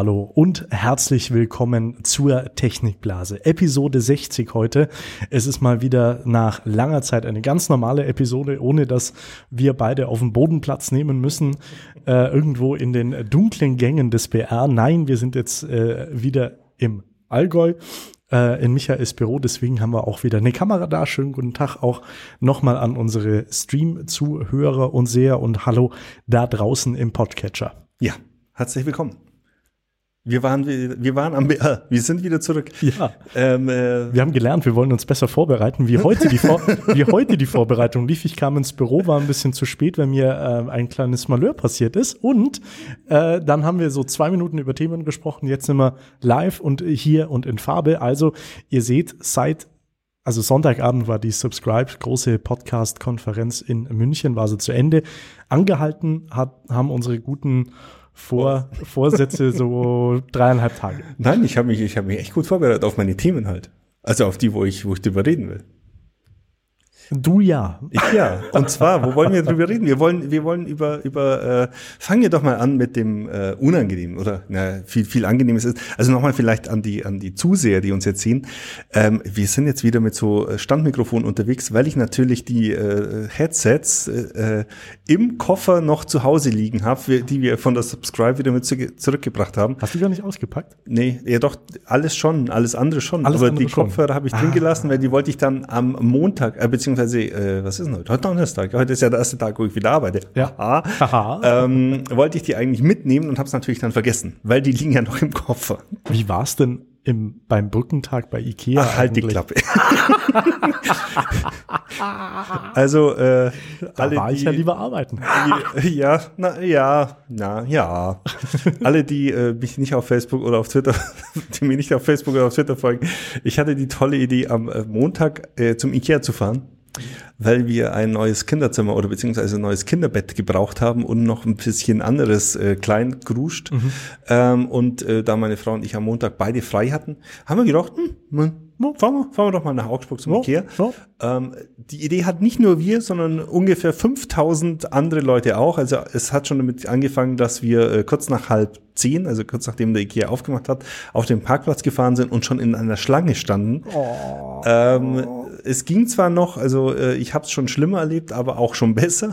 [0.00, 3.44] Hallo und herzlich willkommen zur Technikblase.
[3.44, 4.88] Episode 60 heute.
[5.28, 9.12] Es ist mal wieder nach langer Zeit eine ganz normale Episode, ohne dass
[9.50, 11.58] wir beide auf dem Boden Platz nehmen müssen,
[12.06, 14.68] äh, irgendwo in den dunklen Gängen des BR.
[14.68, 17.74] Nein, wir sind jetzt äh, wieder im Allgäu
[18.32, 19.38] äh, in Michaels Büro.
[19.38, 21.04] Deswegen haben wir auch wieder eine Kamera da.
[21.04, 22.00] Schönen guten Tag auch
[22.40, 25.92] nochmal an unsere Stream-Zuhörer und Seher und Hallo
[26.26, 27.86] da draußen im Podcatcher.
[28.00, 28.14] Ja,
[28.54, 29.29] herzlich willkommen.
[30.22, 31.86] Wir waren, wir waren am BR.
[31.88, 32.70] Wir sind wieder zurück.
[32.82, 33.10] Ja.
[33.34, 35.88] Ähm, äh, wir haben gelernt, wir wollen uns besser vorbereiten.
[35.88, 38.26] Wie heute die, Vor wie heute die Vorbereitung lief.
[38.26, 41.54] Ich kam ins Büro, war ein bisschen zu spät, weil mir äh, ein kleines Malheur
[41.54, 42.22] passiert ist.
[42.22, 42.60] Und
[43.08, 45.48] äh, dann haben wir so zwei Minuten über Themen gesprochen.
[45.48, 48.02] Jetzt sind wir live und hier und in Farbe.
[48.02, 48.34] Also
[48.68, 49.68] ihr seht, seit
[50.22, 55.02] also Sonntagabend war die Subscribe, große Podcast-Konferenz in München, war so zu Ende.
[55.48, 57.72] Angehalten hat, haben unsere guten
[58.12, 61.02] vor, Vorsätze so dreieinhalb Tage.
[61.18, 63.70] Nein, ich habe mich, ich habe mich echt gut vorbereitet auf meine Themen halt.
[64.02, 65.64] Also auf die, wo ich, wo ich drüber reden will.
[67.10, 67.80] Du ja.
[67.90, 68.40] Ich ja.
[68.52, 69.84] Und zwar, wo wollen wir drüber reden?
[69.84, 73.54] Wir wollen, wir wollen über, über, äh, fangen wir doch mal an mit dem äh,
[73.58, 75.78] Unangenehmen oder na, viel, viel Angenehmes ist.
[75.96, 78.46] Also nochmal vielleicht an die, an die Zuseher, die uns jetzt sehen.
[78.92, 83.26] Ähm, wir sind jetzt wieder mit so äh, Standmikrofonen unterwegs, weil ich natürlich die äh,
[83.28, 84.64] Headsets äh, äh,
[85.08, 89.56] im Koffer noch zu Hause liegen habe, die wir von der Subscribe wieder mit zurückgebracht
[89.56, 89.76] haben.
[89.80, 90.76] Hast du gar nicht ausgepackt?
[90.86, 93.26] Nee, ja doch, alles schon, alles andere schon.
[93.26, 94.40] Alles Aber andere die Kopfhörer habe ich ah.
[94.40, 97.86] drin gelassen, weil die wollte ich dann am Montag, äh, beziehungsweise beziehungsweise, äh, was ist
[97.86, 98.12] denn heute?
[98.12, 98.74] Heute Donnerstag.
[98.74, 100.20] Heute ist ja der erste Tag, wo ich wieder arbeite.
[100.34, 100.52] Ja.
[100.56, 101.64] Aha.
[101.64, 104.92] ähm, wollte ich die eigentlich mitnehmen und habe es natürlich dann vergessen, weil die liegen
[104.92, 105.78] ja noch im Koffer.
[106.08, 108.82] Wie war's denn im, beim Brückentag bei Ikea?
[108.82, 109.54] Ach, halt die Klappe.
[112.74, 115.18] also, äh, da alle, war ich die, ja lieber arbeiten.
[115.82, 118.20] Die, ja, na, ja, na, ja.
[118.84, 120.94] alle, die äh, mich nicht auf Facebook oder auf Twitter,
[121.60, 123.08] die mir nicht auf Facebook oder auf Twitter folgen,
[123.44, 126.68] ich hatte die tolle Idee, am äh, Montag äh, zum Ikea zu fahren
[127.38, 131.56] weil wir ein neues Kinderzimmer oder beziehungsweise ein neues Kinderbett gebraucht haben und noch ein
[131.56, 133.72] bisschen anderes äh, klein gruscht.
[133.72, 133.92] Mhm.
[134.28, 137.64] Ähm, und äh, da meine Frau und ich am Montag beide frei hatten, haben wir
[137.64, 138.52] gedacht, hm,
[138.98, 140.64] fahren, wir, fahren wir doch mal nach Augsburg zum Ikea.
[140.78, 140.92] Ja.
[141.20, 145.78] Ähm, die Idee hat nicht nur wir, sondern ungefähr 5000 andere Leute auch.
[145.78, 149.66] Also es hat schon damit angefangen, dass wir äh, kurz nach halb zehn, also kurz
[149.66, 153.34] nachdem der Ikea aufgemacht hat, auf den Parkplatz gefahren sind und schon in einer Schlange
[153.34, 153.82] standen.
[153.94, 154.62] Oh.
[154.64, 155.24] Ähm,
[155.64, 158.94] es ging zwar noch, also äh, ich habe es schon schlimmer erlebt, aber auch schon
[158.94, 159.32] besser.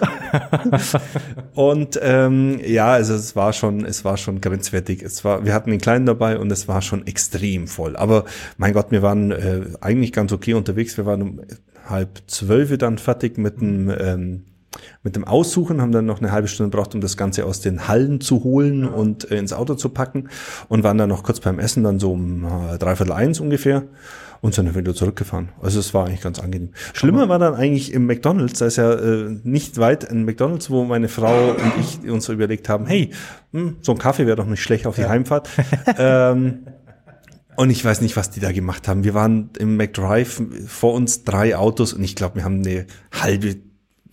[1.54, 5.02] und ähm, ja, also es war schon, es war schon grenzwertig.
[5.02, 7.96] Es war, wir hatten den Kleinen dabei und es war schon extrem voll.
[7.96, 8.26] Aber
[8.58, 10.98] mein Gott, wir waren äh, eigentlich ganz okay unterwegs.
[10.98, 11.42] Wir waren um
[11.88, 14.44] halb zwölf dann fertig mit dem ähm,
[15.04, 17.88] mit dem Aussuchen, haben dann noch eine halbe Stunde gebraucht, um das Ganze aus den
[17.88, 20.30] Hallen zu holen und äh, ins Auto zu packen
[20.68, 23.84] und waren dann noch kurz beim Essen, dann so um äh, dreiviertel eins ungefähr
[24.42, 25.50] und sind dann wieder zurückgefahren.
[25.62, 26.72] Also es war eigentlich ganz angenehm.
[26.94, 30.84] Schlimmer war dann eigentlich im McDonalds, da ist ja äh, nicht weit ein McDonalds, wo
[30.86, 33.12] meine Frau und ich uns so überlegt haben, hey,
[33.54, 35.10] hm, so ein Kaffee wäre doch nicht schlecht auf die ja.
[35.10, 35.50] Heimfahrt.
[35.98, 36.60] ähm,
[37.56, 39.04] und ich weiß nicht, was die da gemacht haben.
[39.04, 43.58] Wir waren im McDrive vor uns drei Autos und ich glaube, wir haben eine halbe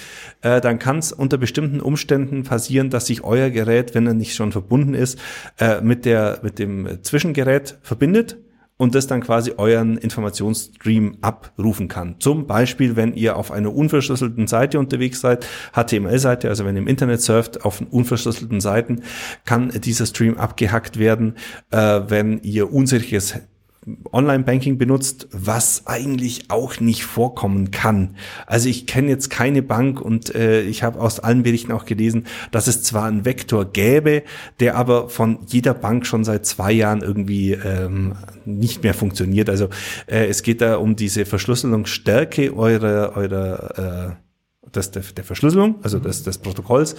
[0.41, 4.35] äh, dann kann es unter bestimmten Umständen passieren, dass sich euer Gerät, wenn er nicht
[4.35, 5.19] schon verbunden ist,
[5.59, 8.37] äh, mit der mit dem Zwischengerät verbindet
[8.77, 12.15] und das dann quasi euren Informationsstream abrufen kann.
[12.19, 16.87] Zum Beispiel, wenn ihr auf einer unverschlüsselten Seite unterwegs seid, HTML-Seite, also wenn ihr im
[16.87, 19.01] Internet surft, auf unverschlüsselten Seiten,
[19.45, 21.35] kann dieser Stream abgehackt werden,
[21.71, 23.35] äh, wenn ihr unsicheres
[24.11, 28.15] Online-Banking benutzt, was eigentlich auch nicht vorkommen kann.
[28.45, 32.25] Also ich kenne jetzt keine Bank und äh, ich habe aus allen Berichten auch gelesen,
[32.51, 34.23] dass es zwar einen Vektor gäbe,
[34.59, 38.15] der aber von jeder Bank schon seit zwei Jahren irgendwie ähm,
[38.45, 39.49] nicht mehr funktioniert.
[39.49, 39.69] Also
[40.07, 44.27] äh, es geht da um diese Verschlüsselungsstärke eurer, eurer äh,
[44.71, 46.95] das der, der Verschlüsselung, also des, des Protokolls.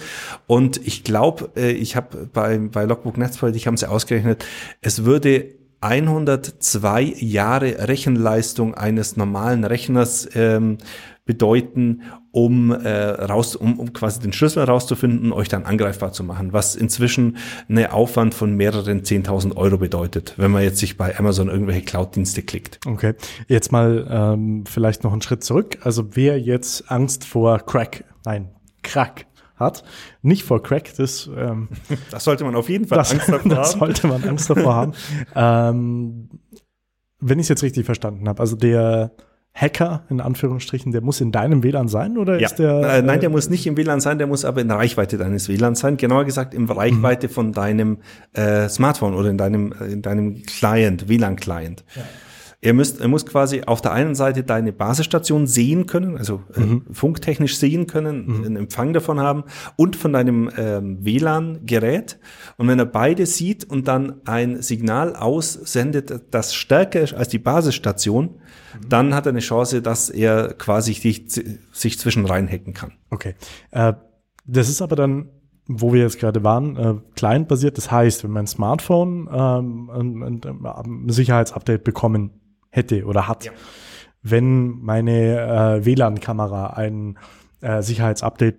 [0.47, 4.43] Und ich glaube, äh, ich habe bei, bei Logbook Netzpolitik haben sie ausgerechnet,
[4.81, 10.77] es würde 102 Jahre Rechenleistung eines normalen Rechners ähm,
[11.25, 16.53] bedeuten, um, äh, raus, um, um quasi den Schlüssel rauszufinden euch dann angreifbar zu machen,
[16.53, 17.37] was inzwischen
[17.69, 22.41] eine Aufwand von mehreren 10.000 Euro bedeutet, wenn man jetzt sich bei Amazon irgendwelche Cloud-Dienste
[22.41, 22.79] klickt.
[22.87, 23.13] Okay,
[23.47, 25.77] jetzt mal ähm, vielleicht noch einen Schritt zurück.
[25.83, 28.49] Also wer jetzt Angst vor Crack, nein,
[28.81, 29.27] Crack
[29.59, 29.83] hat.
[30.21, 31.69] Nicht vor Crack, das, ähm,
[32.11, 33.49] das sollte man auf jeden Fall das, Angst davor haben.
[33.49, 34.93] Das sollte man Angst davor haben.
[35.35, 36.29] ähm,
[37.19, 39.11] wenn ich es jetzt richtig verstanden habe, also der
[39.53, 42.47] Hacker, in Anführungsstrichen, der muss in deinem WLAN sein oder ja.
[42.47, 42.79] ist der?
[42.81, 45.75] Äh, nein, der muss nicht im WLAN sein, der muss aber in Reichweite deines WLAN
[45.75, 45.97] sein.
[45.97, 47.31] Genauer gesagt, in Reichweite mhm.
[47.31, 47.97] von deinem
[48.33, 51.83] äh, Smartphone oder in deinem, in deinem Client, WLAN-Client.
[51.95, 52.03] Ja.
[52.61, 56.59] Er, müsst, er muss quasi auf der einen Seite deine Basisstation sehen können, also äh,
[56.59, 56.83] mhm.
[56.91, 58.43] funktechnisch sehen können, mhm.
[58.43, 59.45] einen Empfang davon haben
[59.77, 62.19] und von deinem ähm, WLAN-Gerät.
[62.57, 67.39] Und wenn er beide sieht und dann ein Signal aussendet, das stärker ist als die
[67.39, 68.89] Basisstation, mhm.
[68.89, 71.27] dann hat er eine Chance, dass er quasi dich,
[71.71, 72.91] sich zwischen reinhacken kann.
[73.09, 73.35] Okay.
[73.71, 73.93] Äh,
[74.45, 75.29] das ist aber dann
[75.71, 77.77] wo wir jetzt gerade waren, äh, client-basiert.
[77.77, 82.31] Das heißt, wenn mein Smartphone ähm, ein, ein, ein Sicherheitsupdate bekommen
[82.69, 83.45] hätte oder hat.
[83.45, 83.51] Ja.
[84.21, 87.17] Wenn meine äh, WLAN-Kamera ein
[87.61, 88.57] äh, Sicherheitsupdate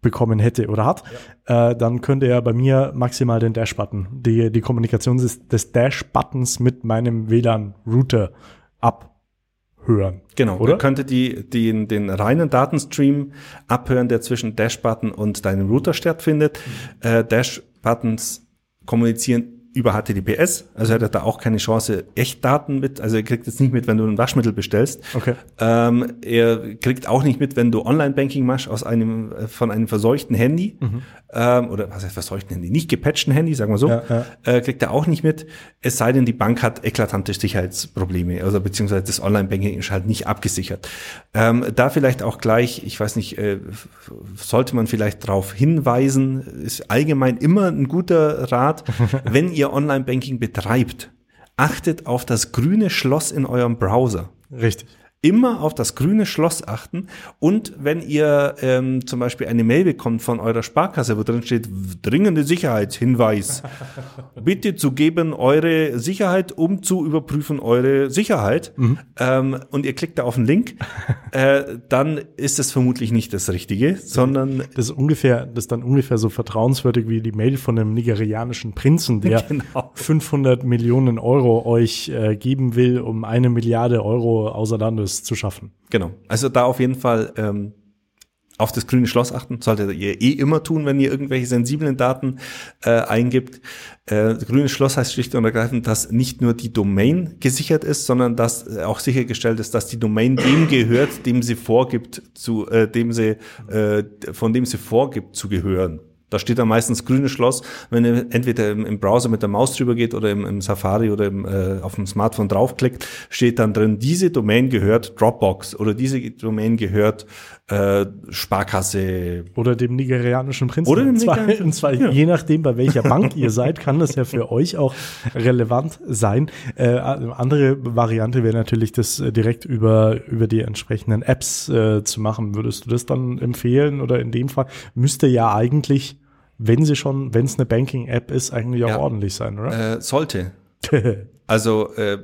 [0.00, 1.02] bekommen hätte oder hat,
[1.48, 1.70] ja.
[1.70, 6.60] äh, dann könnte er bei mir maximal den Dash-Button, die, die Kommunikation des, des Dash-Buttons
[6.60, 8.32] mit meinem WLAN-Router
[8.80, 10.20] abhören.
[10.36, 10.74] Genau, oder?
[10.74, 13.32] Er könnte die, die, den reinen Datenstream
[13.66, 16.60] abhören, der zwischen Dash-Button und deinem Router stattfindet.
[17.02, 17.08] Mhm.
[17.08, 18.46] Äh, Dash-Buttons
[18.86, 23.46] kommunizieren über HTTPS, also er hat da auch keine Chance, Echtdaten mit, also er kriegt
[23.46, 25.02] jetzt nicht mit, wenn du ein Waschmittel bestellst.
[25.14, 25.34] Okay.
[25.58, 29.88] Ähm, er kriegt auch nicht mit, wenn du Online-Banking machst aus einem, äh, von einem
[29.88, 31.02] verseuchten Handy, mhm.
[31.32, 34.24] ähm, oder was heißt verseuchten Handy, nicht gepatchten Handy, sagen wir so, ja, ja.
[34.44, 35.46] Äh, kriegt er auch nicht mit,
[35.80, 40.28] es sei denn, die Bank hat eklatante Sicherheitsprobleme, also beziehungsweise das Online-Banking ist halt nicht
[40.28, 40.88] abgesichert.
[41.34, 43.58] Ähm, da vielleicht auch gleich, ich weiß nicht, äh,
[44.36, 48.84] sollte man vielleicht darauf hinweisen, ist allgemein immer ein guter Rat,
[49.24, 51.10] wenn ihr ihr Online-Banking betreibt,
[51.56, 54.30] achtet auf das grüne Schloss in eurem Browser.
[54.52, 54.88] Richtig.
[55.24, 57.06] Immer auf das grüne Schloss achten
[57.38, 61.66] und wenn ihr ähm, zum Beispiel eine Mail bekommt von eurer Sparkasse, wo drin steht,
[62.02, 63.62] dringende Sicherheitshinweis,
[64.44, 68.98] bitte zu geben eure Sicherheit, um zu überprüfen eure Sicherheit mhm.
[69.18, 70.74] ähm, und ihr klickt da auf den Link,
[71.30, 75.82] äh, dann ist es vermutlich nicht das Richtige, sondern das ist ungefähr, das ist dann
[75.82, 79.90] ungefähr so vertrauenswürdig wie die Mail von einem nigerianischen Prinzen, der genau.
[79.94, 85.72] 500 Millionen Euro euch äh, geben will, um eine Milliarde Euro außer Landes zu schaffen.
[85.90, 86.12] Genau.
[86.28, 87.72] Also da auf jeden Fall ähm,
[88.56, 89.60] auf das grüne Schloss achten.
[89.60, 92.38] Solltet ihr eh immer tun, wenn ihr irgendwelche sensiblen Daten
[92.84, 93.60] äh, eingibt.
[94.06, 98.36] Äh, grünes Schloss heißt schlicht und ergreifend, dass nicht nur die Domain gesichert ist, sondern
[98.36, 103.12] dass auch sichergestellt ist, dass die Domain dem gehört, dem sie vorgibt, zu äh, dem
[103.12, 103.36] sie,
[103.68, 106.00] äh, von dem sie vorgibt zu gehören.
[106.34, 109.76] Da steht dann meistens grünes Schloss, wenn ihr entweder im, im Browser mit der Maus
[109.76, 113.72] drüber geht oder im, im Safari oder im, äh, auf dem Smartphone draufklickt, steht dann
[113.72, 117.24] drin, diese Domain gehört Dropbox oder diese Domain gehört
[117.68, 119.44] äh, Sparkasse.
[119.54, 120.90] Oder dem nigerianischen Prinzen.
[120.90, 122.10] Oder dem nigerianischen Und zwar ja.
[122.10, 124.92] je nachdem, bei welcher Bank ihr seid, kann das ja für euch auch
[125.36, 126.50] relevant sein.
[126.74, 132.20] Äh, andere Variante wäre natürlich, das äh, direkt über, über die entsprechenden Apps äh, zu
[132.20, 132.56] machen.
[132.56, 134.00] Würdest du das dann empfehlen?
[134.00, 136.18] Oder in dem Fall müsste ja eigentlich
[136.58, 139.96] wenn sie schon, wenn es eine Banking-App ist, eigentlich auch ja, ordentlich sein, oder?
[139.96, 140.52] Äh, sollte.
[141.46, 142.18] also äh,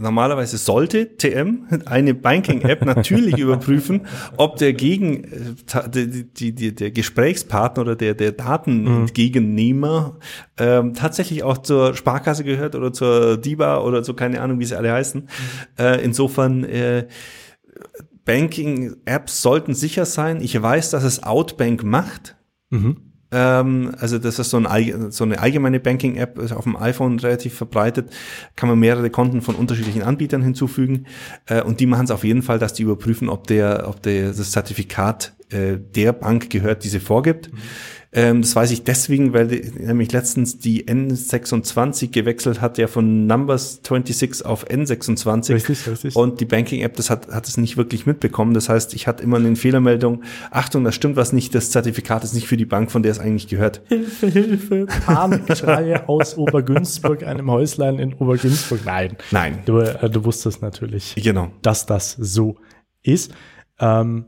[0.00, 6.90] normalerweise sollte TM eine Banking-App natürlich überprüfen, ob der Gegen, äh, die, die, die, der
[6.90, 10.20] Gesprächspartner oder der, der Datenentgegennehmer mhm.
[10.58, 14.76] ähm, tatsächlich auch zur Sparkasse gehört oder zur DIBA oder so, keine Ahnung, wie sie
[14.76, 15.22] alle heißen.
[15.22, 15.84] Mhm.
[15.84, 17.06] Äh, insofern äh,
[18.24, 20.40] Banking-Apps sollten sicher sein.
[20.40, 22.36] Ich weiß, dass es Outbank macht.
[22.70, 23.03] Mhm.
[23.34, 27.54] Ähm, also das ist so, ein, so eine allgemeine Banking-App, ist auf dem iPhone relativ
[27.54, 28.10] verbreitet,
[28.54, 31.06] kann man mehrere Konten von unterschiedlichen Anbietern hinzufügen
[31.46, 34.28] äh, und die machen es auf jeden Fall, dass die überprüfen, ob der, ob der
[34.28, 37.52] das Zertifikat äh, der Bank gehört, die sie vorgibt.
[37.52, 37.58] Mhm.
[38.14, 43.80] Ähm, das weiß ich deswegen, weil nämlich letztens die N26 gewechselt hat, ja von Numbers
[43.82, 45.54] 26 auf N26.
[45.54, 46.16] Richtig, richtig.
[46.16, 48.54] Und die Banking-App, das hat, hat es nicht wirklich mitbekommen.
[48.54, 50.22] Das heißt, ich hatte immer eine Fehlermeldung,
[50.52, 53.18] Achtung, da stimmt was nicht, das Zertifikat ist nicht für die Bank, von der es
[53.18, 53.82] eigentlich gehört.
[53.88, 58.80] Hilfe, Hilfe, Panikschreie aus Obergünzburg, einem Häuslein in Obergünzburg.
[58.84, 59.16] Nein.
[59.32, 59.58] Nein.
[59.66, 61.50] Du, äh, du wusstest natürlich, genau.
[61.62, 62.56] dass das so
[63.02, 63.32] ist.
[63.80, 64.26] Ähm,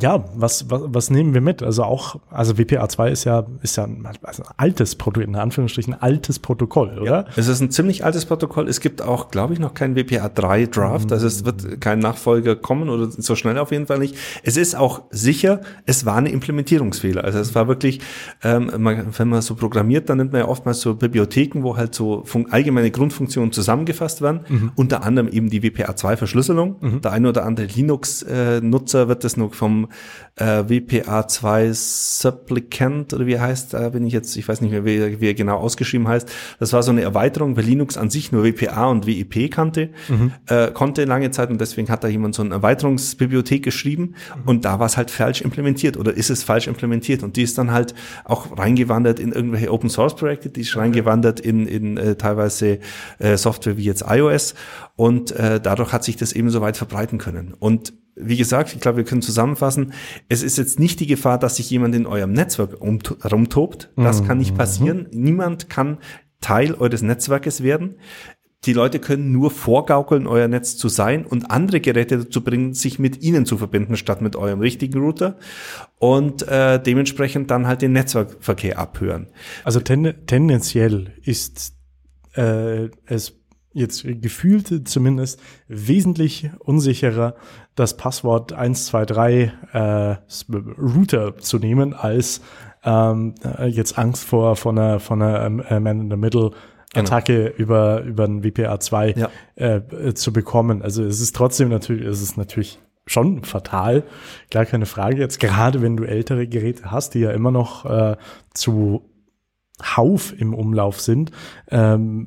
[0.00, 1.62] ja, was, was, was nehmen wir mit?
[1.62, 5.94] Also auch, also WPA2 ist ja, ist ja ein, also ein altes Protokoll, in Anführungsstrichen
[5.94, 7.04] altes Protokoll, oder?
[7.04, 8.68] Ja, es ist ein ziemlich altes Protokoll.
[8.68, 11.06] Es gibt auch, glaube ich, noch kein WPA3 Draft.
[11.06, 11.12] Mhm.
[11.12, 14.16] Also es wird kein Nachfolger kommen oder so schnell auf jeden Fall nicht.
[14.44, 17.24] Es ist auch sicher, es war eine Implementierungsfehler.
[17.24, 18.00] Also es war wirklich,
[18.44, 21.94] ähm, man, wenn man so programmiert, dann nimmt man ja oftmals so Bibliotheken, wo halt
[21.94, 24.40] so allgemeine Grundfunktionen zusammengefasst werden.
[24.48, 24.72] Mhm.
[24.76, 26.76] Unter anderem eben die WPA2-Verschlüsselung.
[26.80, 27.00] Mhm.
[27.00, 29.87] Der eine oder andere Linux-Nutzer äh, wird das nur vom
[30.36, 35.20] äh, WPA2 Supplicant oder wie heißt, da bin ich jetzt, ich weiß nicht mehr, wie,
[35.20, 36.30] wie er genau ausgeschrieben heißt.
[36.58, 40.32] Das war so eine Erweiterung, weil Linux an sich nur WPA und WIP kannte, mhm.
[40.46, 44.48] äh, konnte lange Zeit und deswegen hat da jemand so eine Erweiterungsbibliothek geschrieben mhm.
[44.48, 47.58] und da war es halt falsch implementiert oder ist es falsch implementiert und die ist
[47.58, 50.80] dann halt auch reingewandert in irgendwelche Open Source Projekte, die ist okay.
[50.80, 52.78] reingewandert in, in äh, teilweise
[53.18, 54.54] äh, Software wie jetzt iOS
[54.96, 57.54] und äh, dadurch hat sich das eben so weit verbreiten können.
[57.58, 59.92] Und wie gesagt, ich glaube, wir können zusammenfassen,
[60.28, 63.90] es ist jetzt nicht die Gefahr, dass sich jemand in eurem Netzwerk rumtobt.
[63.96, 64.26] Das mhm.
[64.26, 64.58] kann nicht mhm.
[64.58, 65.06] passieren.
[65.12, 65.98] Niemand kann
[66.40, 67.96] Teil eures Netzwerkes werden.
[68.64, 72.98] Die Leute können nur vorgaukeln, euer Netz zu sein und andere Geräte dazu bringen, sich
[72.98, 75.38] mit ihnen zu verbinden, statt mit eurem richtigen Router
[75.98, 79.28] und äh, dementsprechend dann halt den Netzwerkverkehr abhören.
[79.62, 81.74] Also ten tendenziell ist
[82.34, 83.38] äh, es
[83.72, 87.36] jetzt gefühlt zumindest wesentlich unsicherer,
[87.78, 90.16] das Passwort 123 äh,
[90.78, 92.40] Router zu nehmen, als
[92.84, 96.50] ähm, äh, jetzt Angst vor von einer, von einer ähm, äh, Man in the Middle
[96.94, 97.56] Attacke genau.
[97.56, 99.30] über, über ein WPA2 ja.
[99.56, 100.82] äh, zu bekommen.
[100.82, 104.04] Also es ist trotzdem natürlich, es ist natürlich schon fatal,
[104.50, 105.18] gar keine Frage.
[105.18, 108.16] Jetzt gerade wenn du ältere Geräte hast, die ja immer noch äh,
[108.54, 109.02] zu
[109.82, 111.30] Hauf im Umlauf sind.
[111.70, 112.26] Ähm,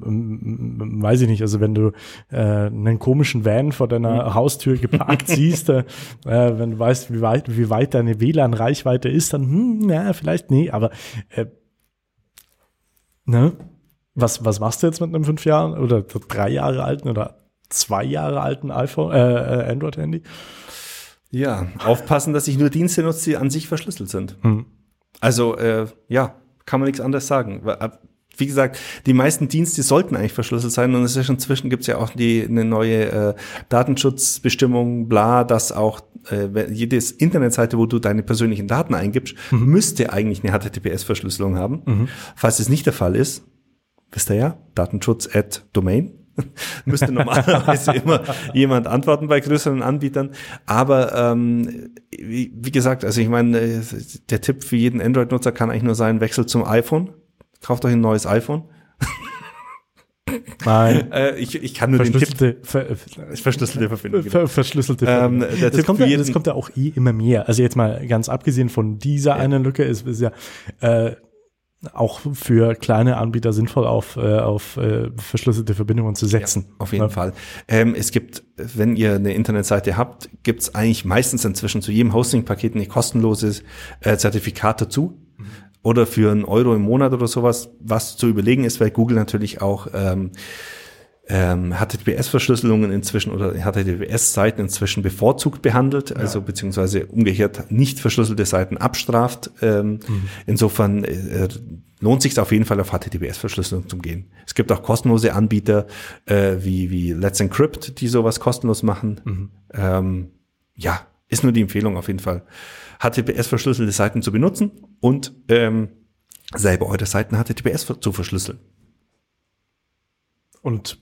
[1.02, 1.92] weiß ich nicht, also wenn du
[2.32, 4.34] äh, einen komischen Van vor deiner mhm.
[4.34, 5.84] Haustür geparkt siehst, äh,
[6.24, 10.70] wenn du weißt, wie weit, wie weit deine WLAN-Reichweite ist, dann, hm, ja, vielleicht nee,
[10.72, 10.92] aber
[11.30, 11.46] äh,
[13.26, 13.54] ne?
[14.14, 18.04] Was, was machst du jetzt mit einem fünf Jahren oder drei Jahre alten oder zwei
[18.04, 20.24] Jahre alten iPhone, äh, äh Android-Handy?
[21.30, 24.36] Ja, aufpassen, dass ich nur Dienste nutze, die an sich verschlüsselt sind.
[24.42, 24.66] Hm.
[25.22, 26.36] Also, äh, ja,
[26.66, 27.64] kann man nichts anderes sagen.
[28.38, 31.88] Wie gesagt, die meisten Dienste sollten eigentlich verschlüsselt sein und es ist inzwischen gibt es
[31.88, 33.34] ja auch die eine neue äh,
[33.70, 39.66] Datenschutzbestimmung, bla, dass auch äh, jede Internetseite, wo du deine persönlichen Daten eingibst, mhm.
[39.66, 41.82] müsste eigentlich eine HTTPS-Verschlüsselung haben.
[41.86, 42.08] Mhm.
[42.36, 43.44] Falls es nicht der Fall ist,
[44.12, 46.21] wisst ihr ja, Datenschutz at Domain.
[46.86, 48.22] müsste normalerweise immer
[48.54, 50.32] jemand antworten bei größeren Anbietern.
[50.66, 53.82] Aber ähm, wie, wie gesagt, also ich meine, äh,
[54.30, 57.10] der Tipp für jeden Android-Nutzer kann eigentlich nur sein, wechselt zum iPhone
[57.62, 58.64] kauft euch ein neues iPhone.
[60.66, 61.12] Nein.
[61.12, 62.68] äh, ich, ich kann nur verschlüsselte, den Tipp.
[62.68, 62.86] Ver,
[63.36, 64.24] verschlüsselte Verbindung.
[64.24, 65.50] Ver, verschlüsselte Verbindung.
[65.50, 67.48] Ähm, das, Tipp kommt ja, das kommt ja auch eh immer mehr.
[67.48, 69.38] Also jetzt mal ganz abgesehen von dieser ja.
[69.38, 70.32] einen Lücke ist, ist ja
[70.82, 71.16] äh,
[71.94, 76.66] auch für kleine Anbieter sinnvoll auf, äh, auf äh, verschlüsselte Verbindungen zu setzen.
[76.68, 77.10] Ja, auf jeden ja.
[77.10, 77.34] Fall.
[77.68, 82.14] Ähm, es gibt, wenn ihr eine Internetseite habt, gibt es eigentlich meistens inzwischen zu jedem
[82.14, 83.64] Hosting-Paket ein kostenloses
[84.02, 85.18] äh, Zertifikat dazu
[85.82, 89.62] oder für einen Euro im Monat oder sowas, was zu überlegen ist, weil Google natürlich
[89.62, 90.32] auch ähm,
[91.34, 96.46] ähm, HTTPS-Verschlüsselungen inzwischen oder HTTPS-Seiten inzwischen bevorzugt behandelt, also ja.
[96.46, 99.50] beziehungsweise umgekehrt nicht verschlüsselte Seiten abstraft.
[99.62, 100.28] Ähm, mhm.
[100.46, 101.48] Insofern äh,
[102.02, 104.26] lohnt sich auf jeden Fall auf HTTPS-Verschlüsselung zu gehen.
[104.46, 105.88] Es gibt auch kostenlose Anbieter
[106.26, 109.22] äh, wie, wie Let's Encrypt, die sowas kostenlos machen.
[109.24, 109.50] Mhm.
[109.74, 110.32] Ähm,
[110.76, 112.44] ja, ist nur die Empfehlung auf jeden Fall.
[113.00, 115.88] HTTPS-verschlüsselte Seiten zu benutzen und ähm,
[116.54, 118.60] selber eure Seiten HTTPS zu verschlüsseln.
[120.62, 121.00] Und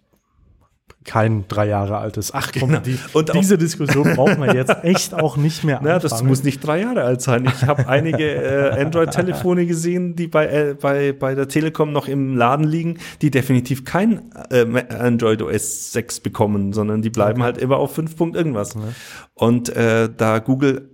[1.06, 2.34] kein drei Jahre altes.
[2.34, 2.82] Ach komm, genau.
[2.82, 5.96] die, und diese Diskussion brauchen wir jetzt echt auch nicht mehr anfangen.
[5.96, 7.46] Na, das muss nicht drei Jahre alt sein.
[7.46, 12.36] Ich habe einige äh, Android-Telefone gesehen, die bei, äh, bei, bei der Telekom noch im
[12.36, 17.46] Laden liegen, die definitiv kein äh, Android OS 6 bekommen, sondern die bleiben okay.
[17.46, 18.76] halt immer auf 5 Punkt irgendwas.
[18.76, 18.82] Ja.
[19.34, 20.90] Und äh, da Google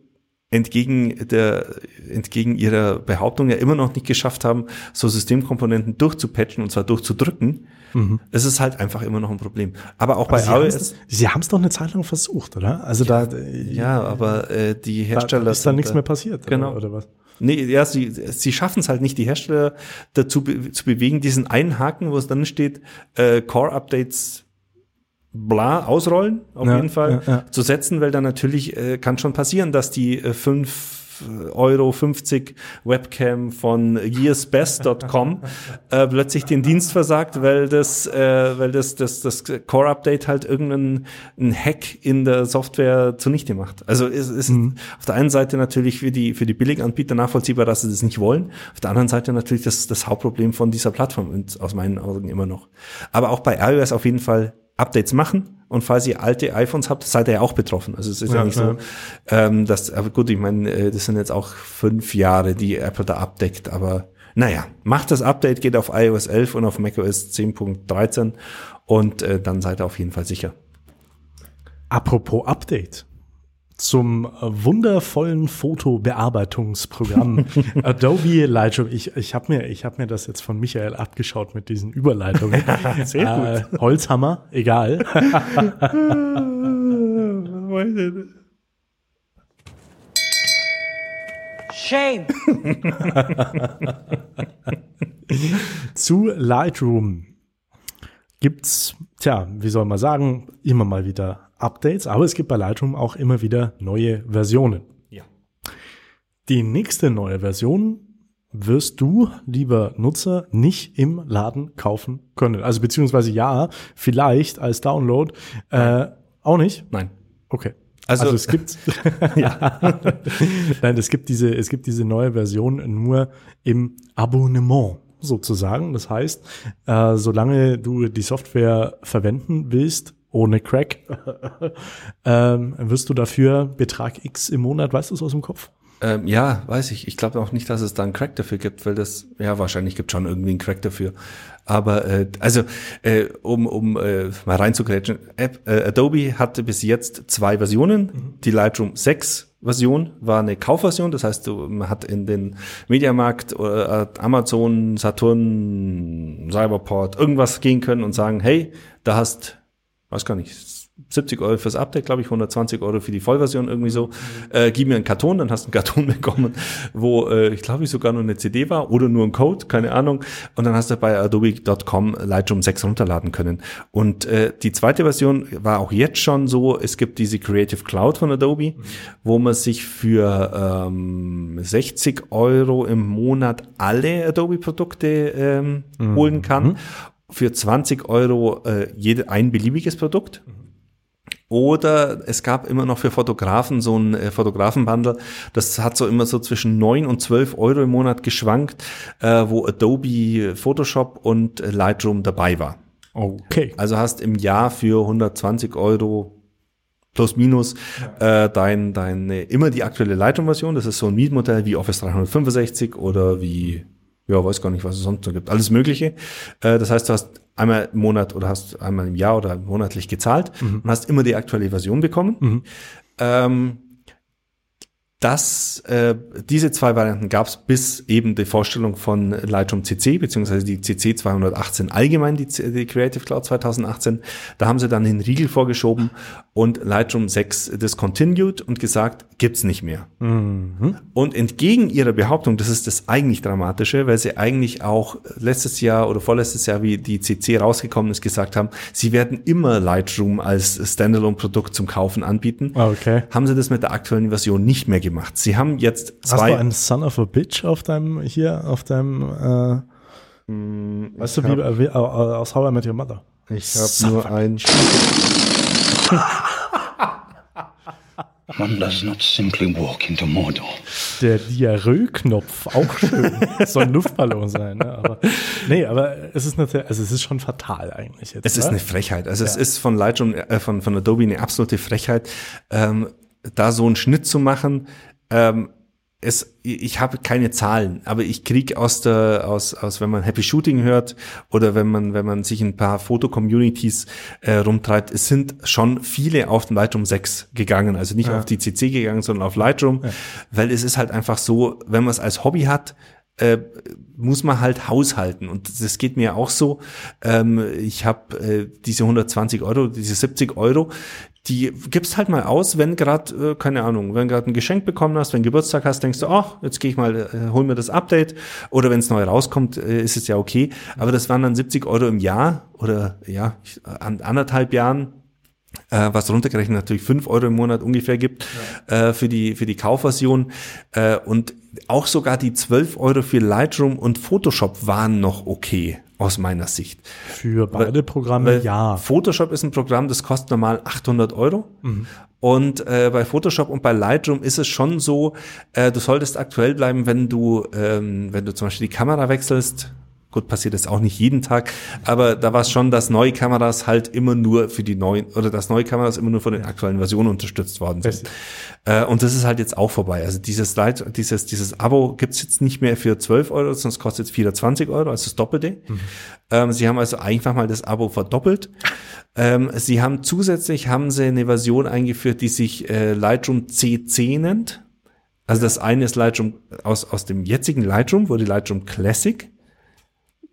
[0.56, 1.76] entgegen der,
[2.10, 7.68] entgegen ihrer Behauptung ja immer noch nicht geschafft haben, so Systemkomponenten durchzupatchen und zwar durchzudrücken,
[7.94, 8.20] mhm.
[8.32, 9.74] es ist halt einfach immer noch ein Problem.
[9.98, 10.96] Aber auch aber bei Sie iOS.
[11.08, 12.84] Sie haben es doch eine Zeit lang versucht, oder?
[12.86, 13.38] Also ja, da.
[13.38, 15.46] Ja, aber äh, die Hersteller.
[15.46, 16.70] Da ist da nichts mehr passiert, genau.
[16.70, 17.08] oder, oder was?
[17.40, 19.76] Nee, ja, sie, sie schaffen es halt nicht, die Hersteller
[20.14, 22.80] dazu be zu bewegen, diesen einen Haken, wo es dann steht,
[23.16, 24.45] äh, Core-Updates
[25.36, 27.46] bla ausrollen, auf ja, jeden Fall, ja, ja.
[27.52, 31.06] zu setzen, weil dann natürlich äh, kann schon passieren, dass die äh, 5
[31.54, 35.42] Euro 50 Webcam von yearsbest.com
[35.90, 40.46] äh, plötzlich den Dienst versagt, weil das, äh, weil das, das, das Core Update halt
[40.46, 41.06] irgendeinen
[41.54, 43.88] Hack in der Software zunichte macht.
[43.88, 44.76] Also es ist mhm.
[45.00, 48.20] auf der einen Seite natürlich für die, für die Billiganbieter nachvollziehbar, dass sie das nicht
[48.20, 48.52] wollen.
[48.74, 52.28] Auf der anderen Seite natürlich das, das Hauptproblem von dieser Plattform und aus meinen Augen
[52.28, 52.68] immer noch.
[53.12, 55.64] Aber auch bei iOS auf jeden Fall Updates machen.
[55.68, 57.96] Und falls ihr alte iPhones habt, seid ihr ja auch betroffen.
[57.96, 58.74] Also es ist ja, ja nicht ja.
[58.74, 58.78] so,
[59.30, 63.06] ähm, dass, aber gut, ich meine, äh, das sind jetzt auch fünf Jahre, die Apple
[63.06, 68.34] da abdeckt, aber naja, macht das Update, geht auf iOS 11 und auf macOS 10.13
[68.86, 70.54] und äh, dann seid ihr auf jeden Fall sicher.
[71.90, 73.06] Apropos Update
[73.78, 77.46] zum wundervollen Fotobearbeitungsprogramm
[77.84, 78.88] Adobe Lightroom.
[78.90, 82.64] Ich, ich habe mir, ich hab mir das jetzt von Michael abgeschaut mit diesen Überleitungen.
[83.04, 83.74] Sehr gut.
[83.74, 85.06] Äh, Holzhammer, egal.
[91.74, 92.26] Shame.
[95.94, 97.26] Zu Lightroom
[98.40, 102.96] gibt's, tja, wie soll man sagen, immer mal wieder Updates, aber es gibt bei Lightroom
[102.96, 104.82] auch immer wieder neue Versionen.
[105.10, 105.24] Ja.
[106.50, 108.00] Die nächste neue Version
[108.52, 112.62] wirst du, lieber Nutzer, nicht im Laden kaufen können.
[112.62, 115.34] Also beziehungsweise ja, vielleicht als Download.
[115.70, 116.08] Äh,
[116.42, 116.86] auch nicht?
[116.92, 117.12] Nein.
[117.50, 117.74] Okay.
[118.08, 118.78] Also, also es gibt
[119.36, 119.80] ja.
[120.82, 123.30] Nein, es gibt diese es gibt diese neue Version nur
[123.64, 125.94] im Abonnement sozusagen.
[125.94, 126.44] Das heißt,
[126.86, 130.98] äh, solange du die Software verwenden willst, ohne Crack,
[132.26, 135.72] ähm, wirst du dafür Betrag X im Monat, weißt du es aus dem Kopf?
[136.02, 137.08] Ähm, ja, weiß ich.
[137.08, 139.96] Ich glaube auch nicht, dass es da einen Crack dafür gibt, weil das, ja, wahrscheinlich
[139.96, 141.14] gibt schon irgendwie einen Crack dafür.
[141.64, 142.64] Aber äh, also,
[143.02, 148.02] äh, um, um äh, mal reinzugrätschen, äh, Adobe hatte bis jetzt zwei Versionen.
[148.02, 148.34] Mhm.
[148.44, 154.06] Die Lightroom 6 Version war eine Kaufversion, das heißt, man hat in den Mediamarkt, äh,
[154.20, 159.58] Amazon, Saturn, Cyberport irgendwas gehen können und sagen, hey, da hast
[160.10, 160.56] weiß gar nicht,
[161.10, 164.12] 70 Euro fürs Update, glaube ich, 120 Euro für die Vollversion irgendwie so.
[164.52, 166.54] Äh, gib mir einen Karton, dann hast du einen Karton bekommen,
[166.94, 169.92] wo äh, ich glaube ich sogar nur eine CD war oder nur ein Code, keine
[169.92, 170.24] Ahnung.
[170.56, 173.62] Und dann hast du bei adobe.com Lightroom 6 runterladen können.
[173.92, 178.18] Und äh, die zweite Version war auch jetzt schon so, es gibt diese Creative Cloud
[178.18, 178.84] von Adobe, mhm.
[179.24, 186.16] wo man sich für ähm, 60 Euro im Monat alle Adobe-Produkte ähm, mhm.
[186.16, 186.78] holen kann.
[187.30, 190.44] Für 20 Euro äh, jede, ein beliebiges Produkt.
[190.46, 190.66] Mhm
[191.48, 195.18] oder es gab immer noch für Fotografen so ein äh, Fotografenbundle,
[195.54, 198.84] das hat so immer so zwischen neun und zwölf Euro im Monat geschwankt,
[199.20, 202.78] äh, wo Adobe Photoshop und äh, Lightroom dabei war.
[203.14, 203.74] Okay.
[203.78, 206.32] Also hast im Jahr für 120 Euro
[207.14, 207.76] plus minus
[208.20, 210.76] äh, dein, dein immer die aktuelle Lightroom-Version.
[210.76, 213.86] Das ist so ein Mietmodell wie Office 365 oder wie
[214.28, 215.50] ja, weiß gar nicht, was es sonst noch gibt.
[215.50, 216.16] Alles Mögliche.
[216.62, 220.08] Äh, das heißt, du hast einmal im Monat oder hast einmal im Jahr oder monatlich
[220.08, 220.82] gezahlt mhm.
[220.84, 222.38] und hast immer die aktuelle Version bekommen.
[222.40, 222.64] Mhm.
[223.18, 223.78] Ähm,
[225.26, 226.14] das, äh,
[226.52, 231.16] diese zwei Varianten gab es bis eben die Vorstellung von Lightroom CC, beziehungsweise die CC
[231.16, 234.22] 218 allgemein, die, die Creative Cloud 2018.
[234.60, 236.12] Da haben sie dann den Riegel vorgeschoben
[236.54, 240.06] und Lightroom 6 discontinued und gesagt, gibt's nicht mehr.
[240.20, 240.98] Mhm.
[241.14, 246.08] Und entgegen ihrer Behauptung, das ist das eigentlich Dramatische, weil sie eigentlich auch letztes Jahr
[246.08, 250.80] oder vorletztes Jahr, wie die CC rausgekommen ist, gesagt haben, sie werden immer Lightroom als
[250.94, 252.74] Standalone-Produkt zum Kaufen anbieten.
[252.76, 253.24] Okay.
[253.32, 255.38] Haben sie das mit der aktuellen Version nicht mehr gemacht gemacht.
[255.38, 256.38] Sie haben jetzt zwei.
[256.38, 259.82] Hast du einen Son of a Bitch auf deinem, hier, auf deinem, äh,
[260.48, 263.24] hm, weißt du, wie, wie äh, aus How I Met Your Mother?
[263.50, 264.60] Ich habe nur ein.
[268.58, 270.70] One does not simply walk into Mordor.
[271.20, 273.36] Der Diarrhoe-Knopf, auch schön.
[273.66, 274.78] Soll ein Luftballon sein.
[274.78, 274.98] Ne?
[274.98, 275.20] Aber,
[275.68, 278.46] nee, aber es ist natürlich, also es ist schon fatal eigentlich jetzt.
[278.46, 278.66] Es oder?
[278.66, 279.28] ist eine Frechheit.
[279.28, 279.50] Also ja.
[279.50, 282.30] es ist von Lightroom, äh, von, von Adobe eine absolute Frechheit.
[282.70, 283.10] Ähm,
[283.54, 284.88] da so einen Schnitt zu machen,
[285.30, 285.70] ähm,
[286.26, 290.42] es, ich habe keine Zahlen, aber ich krieg aus der, aus, aus, wenn man Happy
[290.42, 291.16] Shooting hört
[291.52, 294.08] oder wenn man, wenn man sich ein paar Foto-Communities
[294.42, 298.40] äh, rumtreibt, es sind schon viele auf den Lightroom 6 gegangen, also nicht ja.
[298.40, 300.10] auf die CC gegangen, sondern auf Lightroom, ja.
[300.52, 302.96] weil es ist halt einfach so, wenn man es als Hobby hat,
[303.38, 303.58] äh,
[304.16, 305.50] muss man halt haushalten.
[305.50, 306.80] Und das geht mir auch so.
[307.22, 310.90] Ähm, ich habe äh, diese 120 Euro, diese 70 Euro,
[311.48, 315.18] die gibst halt mal aus, wenn gerade, äh, keine Ahnung, wenn gerade ein Geschenk bekommen
[315.18, 317.90] hast, wenn Geburtstag hast, denkst du, ach, jetzt gehe ich mal, äh, hol mir das
[317.90, 318.36] Update.
[318.72, 320.70] Oder wenn es neu rauskommt, äh, ist es ja okay.
[320.98, 325.14] Aber das waren dann 70 Euro im Jahr oder ja, an anderthalb Jahren,
[325.90, 328.46] äh, was runtergerechnet natürlich fünf Euro im Monat ungefähr gibt
[328.90, 329.10] ja.
[329.10, 330.52] äh, für die für die Kaufversion
[330.92, 331.54] äh, und
[331.88, 337.02] auch sogar die 12 Euro für Lightroom und Photoshop waren noch okay aus meiner Sicht.
[337.28, 338.98] Für beide Programme, weil ja.
[338.98, 341.66] Photoshop ist ein Programm, das kostet normal 800 Euro.
[341.82, 342.08] Mhm.
[342.40, 345.34] Und äh, bei Photoshop und bei Lightroom ist es schon so,
[345.74, 349.92] äh, du solltest aktuell bleiben, wenn du, ähm, wenn du zum Beispiel die Kamera wechselst,
[350.36, 351.72] Gut, passiert das auch nicht jeden Tag,
[352.04, 355.50] aber da war es schon, dass neue Kameras halt immer nur für die neuen, oder
[355.50, 358.24] dass neue Kameras immer nur von den aktuellen Versionen unterstützt worden sind.
[358.84, 360.26] Äh, und das ist halt jetzt auch vorbei.
[360.26, 364.00] Also dieses Light, dieses, dieses Abo gibt's jetzt nicht mehr für 12 Euro, sondern es
[364.00, 365.78] kostet jetzt 420 Euro, also das Doppelte.
[365.88, 366.00] Mhm.
[366.52, 368.70] Ähm, sie haben also einfach mal das Abo verdoppelt.
[369.38, 374.82] Ähm, sie haben zusätzlich haben sie eine Version eingeführt, die sich äh, Lightroom CC nennt.
[375.46, 376.54] Also das eine ist Lightroom
[376.86, 379.52] aus, aus dem jetzigen Lightroom, wurde Lightroom Classic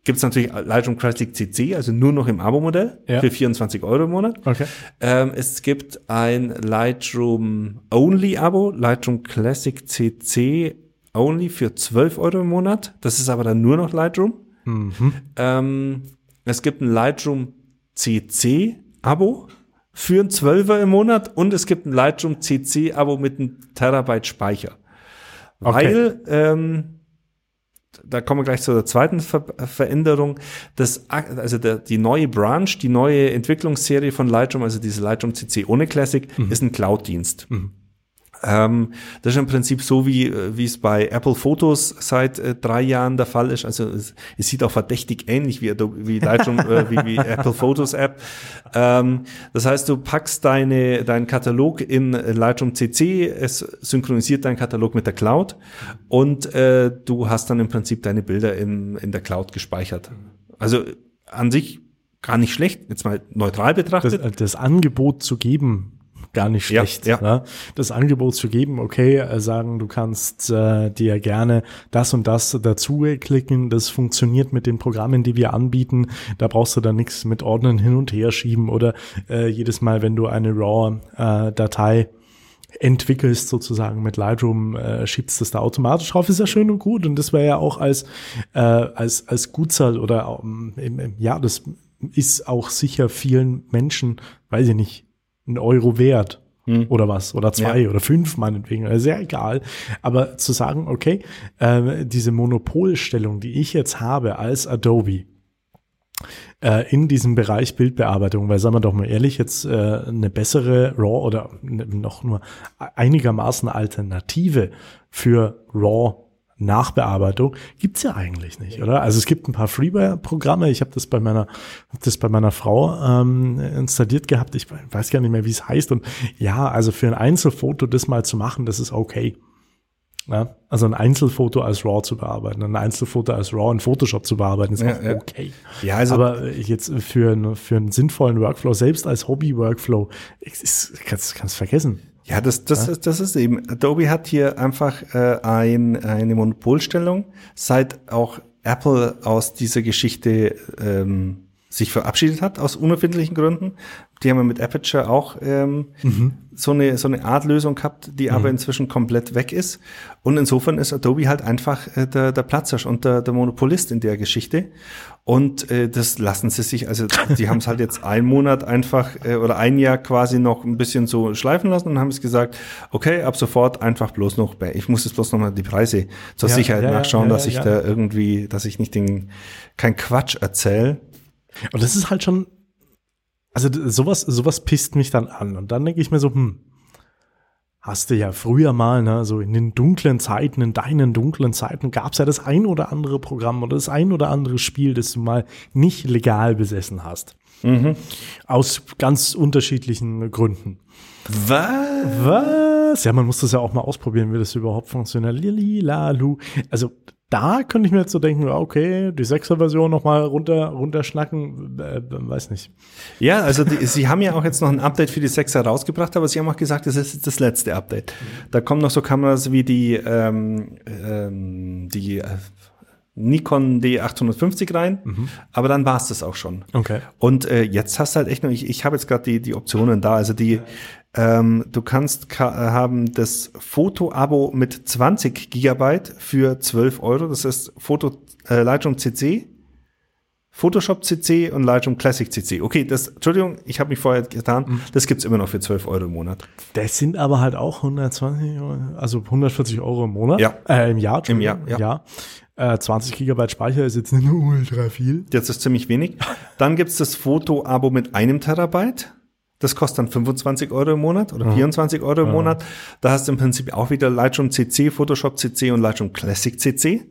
[0.04, 3.20] gibt es natürlich Lightroom Classic CC, also nur noch im Abo-Modell ja.
[3.20, 4.44] für 24 Euro im Monat.
[4.44, 4.66] Okay.
[5.00, 10.76] Ähm, es gibt ein Lightroom Only Abo, Lightroom Classic CC
[11.14, 12.94] Only für 12 Euro im Monat.
[13.00, 14.34] Das ist aber dann nur noch Lightroom.
[14.64, 15.12] Mhm.
[15.36, 16.02] Ähm,
[16.44, 17.52] es gibt ein Lightroom
[17.94, 19.48] CC Abo
[19.92, 24.26] für ein 12er im Monat und es gibt ein Lightroom CC Abo mit einem Terabyte
[24.26, 24.78] Speicher.
[25.60, 25.74] Okay.
[25.74, 27.01] Weil ähm,
[28.04, 30.38] da kommen wir gleich zur zweiten Ver Veränderung.
[30.76, 35.64] Das, also der, die neue Branch, die neue Entwicklungsserie von Lightroom, also diese Lightroom CC
[35.66, 36.50] ohne Classic, mhm.
[36.50, 37.50] ist ein Cloud-Dienst.
[37.50, 37.72] Mhm.
[38.44, 42.54] Ähm, das ist im Prinzip so, wie, äh, wie es bei Apple Photos seit äh,
[42.54, 43.64] drei Jahren der Fall ist.
[43.64, 47.94] Also es, es sieht auch verdächtig ähnlich wie, wie Lightroom, äh, wie, wie Apple Photos
[47.94, 48.20] App.
[48.74, 54.94] Ähm, das heißt, du packst deine, deinen Katalog in Lightroom CC, es synchronisiert deinen Katalog
[54.94, 55.56] mit der Cloud
[56.08, 60.10] und äh, du hast dann im Prinzip deine Bilder in, in der Cloud gespeichert.
[60.58, 60.84] Also
[61.26, 61.80] an sich
[62.22, 64.24] gar nicht schlecht, jetzt mal neutral betrachtet.
[64.24, 65.98] Das, das Angebot zu geben,
[66.32, 67.22] gar nicht schlecht, ja, ja.
[67.22, 67.42] Ne?
[67.74, 72.58] das Angebot zu geben, okay, äh, sagen, du kannst äh, dir gerne das und das
[72.62, 76.06] dazu klicken, das funktioniert mit den Programmen, die wir anbieten,
[76.38, 78.94] da brauchst du dann nichts mit Ordnen hin und her schieben oder
[79.28, 82.06] äh, jedes Mal, wenn du eine RAW-Datei äh,
[82.80, 87.06] entwickelst sozusagen mit Lightroom, äh, schiebst das da automatisch drauf, ist ja schön und gut
[87.06, 88.04] und das wäre ja auch als
[88.54, 91.62] äh, als als Gutzahl oder ähm, ja, das
[92.12, 95.06] ist auch sicher vielen Menschen, weiß ich nicht,
[95.46, 96.86] ein Euro wert hm.
[96.88, 97.90] oder was oder zwei ja.
[97.90, 99.62] oder fünf meinetwegen, also sehr egal.
[100.00, 101.20] Aber zu sagen, okay,
[101.58, 105.24] äh, diese Monopolstellung, die ich jetzt habe als Adobe,
[106.62, 110.94] äh, in diesem Bereich Bildbearbeitung, weil sagen wir doch mal ehrlich, jetzt äh, eine bessere
[110.96, 112.40] RAW oder noch nur
[112.78, 114.70] einigermaßen Alternative
[115.10, 116.21] für RAW
[116.64, 119.02] Nachbearbeitung gibt's ja eigentlich nicht, oder?
[119.02, 120.70] Also es gibt ein paar Freeware-Programme.
[120.70, 121.46] Ich habe das bei meiner,
[121.90, 124.54] hab das bei meiner Frau ähm, installiert gehabt.
[124.54, 125.92] Ich weiß gar nicht mehr, wie es heißt.
[125.92, 126.04] Und
[126.38, 129.36] ja, also für ein Einzelfoto das mal zu machen, das ist okay.
[130.28, 134.36] Ja, also ein Einzelfoto als RAW zu bearbeiten, ein Einzelfoto als RAW in Photoshop zu
[134.36, 135.52] bearbeiten, ist ja, auch okay.
[135.82, 140.10] Ja, also Aber jetzt für, einen für einen sinnvollen Workflow, selbst als Hobby-Workflow,
[141.04, 142.11] kannst du vergessen.
[142.24, 142.94] Ja, das, das, ja?
[142.94, 143.68] das ist eben.
[143.68, 151.41] Adobe hat hier einfach äh, ein, eine Monopolstellung, seit auch Apple aus dieser Geschichte ähm,
[151.72, 153.72] sich verabschiedet hat, aus unerfindlichen Gründen.
[154.22, 156.34] Die haben wir mit Aperture auch ähm, mhm.
[156.54, 158.34] so, eine, so eine Art Lösung gehabt, die mhm.
[158.34, 159.80] aber inzwischen komplett weg ist.
[160.22, 164.00] Und insofern ist Adobe halt einfach äh, der, der Platzhirsch und der, der Monopolist in
[164.00, 164.66] der Geschichte.
[165.24, 167.06] Und äh, das lassen sie sich, also
[167.38, 170.76] die haben es halt jetzt einen Monat einfach äh, oder ein Jahr quasi noch ein
[170.76, 172.54] bisschen so schleifen lassen und haben es gesagt,
[172.90, 176.06] okay, ab sofort einfach bloß noch bei, ich muss jetzt bloß noch mal die Preise
[176.36, 179.30] zur ja, Sicherheit ja, nachschauen, ja, dass ich da irgendwie, dass ich nicht den,
[179.78, 181.00] kein Quatsch erzähle.
[181.72, 182.46] Und das ist halt schon,
[183.54, 185.56] also sowas, sowas pisst mich dann an.
[185.56, 186.60] Und dann denke ich mir so, hm,
[187.80, 191.90] hast du ja früher mal, ne, so in den dunklen Zeiten, in deinen dunklen Zeiten,
[191.90, 195.20] gab's ja das ein oder andere Programm oder das ein oder andere Spiel, das du
[195.20, 197.36] mal nicht legal besessen hast.
[197.62, 197.96] Mhm.
[198.46, 200.78] Aus ganz unterschiedlichen Gründen.
[201.46, 202.24] Was?
[202.24, 203.04] Was?
[203.04, 205.38] Ja, man muss das ja auch mal ausprobieren, wie das überhaupt funktioniert.
[205.38, 206.38] Lili, lalu.
[206.70, 206.92] Also
[207.32, 212.50] da könnte ich mir jetzt so denken, okay, die Sechser-Version nochmal runter, runterschnacken, äh, weiß
[212.50, 212.70] nicht.
[213.20, 216.14] Ja, also die, sie haben ja auch jetzt noch ein Update für die Sechser rausgebracht,
[216.16, 218.12] aber sie haben auch gesagt, das ist das letzte Update.
[218.50, 222.26] Da kommen noch so Kameras wie die, ähm, ähm, die äh,
[223.14, 225.28] Nikon D850 rein, mhm.
[225.52, 226.64] aber dann war es das auch schon.
[226.74, 227.00] Okay.
[227.18, 229.54] Und äh, jetzt hast du halt echt noch, ich, ich habe jetzt gerade die, die
[229.54, 230.60] Optionen da, also die
[231.14, 237.28] ähm, du kannst haben das Foto-Abo mit 20 Gigabyte für 12 Euro.
[237.28, 239.48] Das ist Foto äh, Lightroom CC,
[240.54, 242.60] Photoshop CC und Lightroom Classic CC.
[242.60, 244.64] Okay, das, Entschuldigung, ich habe mich vorher getan.
[244.66, 244.80] Mhm.
[244.92, 246.46] Das gibt's immer noch für 12 Euro im Monat.
[246.74, 248.60] Das sind aber halt auch 120,
[248.96, 250.40] also 140 Euro im Monat.
[250.40, 250.54] Ja.
[250.68, 251.22] Äh, Im Jahr.
[251.28, 251.78] Im Jahr, ja.
[251.78, 252.04] ja.
[252.56, 255.24] Äh, 20 Gigabyte Speicher ist jetzt nicht ultra viel.
[255.32, 256.16] Jetzt ist ziemlich wenig.
[256.58, 259.12] Dann gibt's das Foto-Abo mit einem Terabyte.
[259.62, 261.54] Das kostet dann 25 Euro im Monat oder mhm.
[261.54, 262.32] 24 Euro im mhm.
[262.32, 262.64] Monat.
[263.00, 267.06] Da hast du im Prinzip auch wieder Lightroom CC, Photoshop CC und Lightroom Classic CC.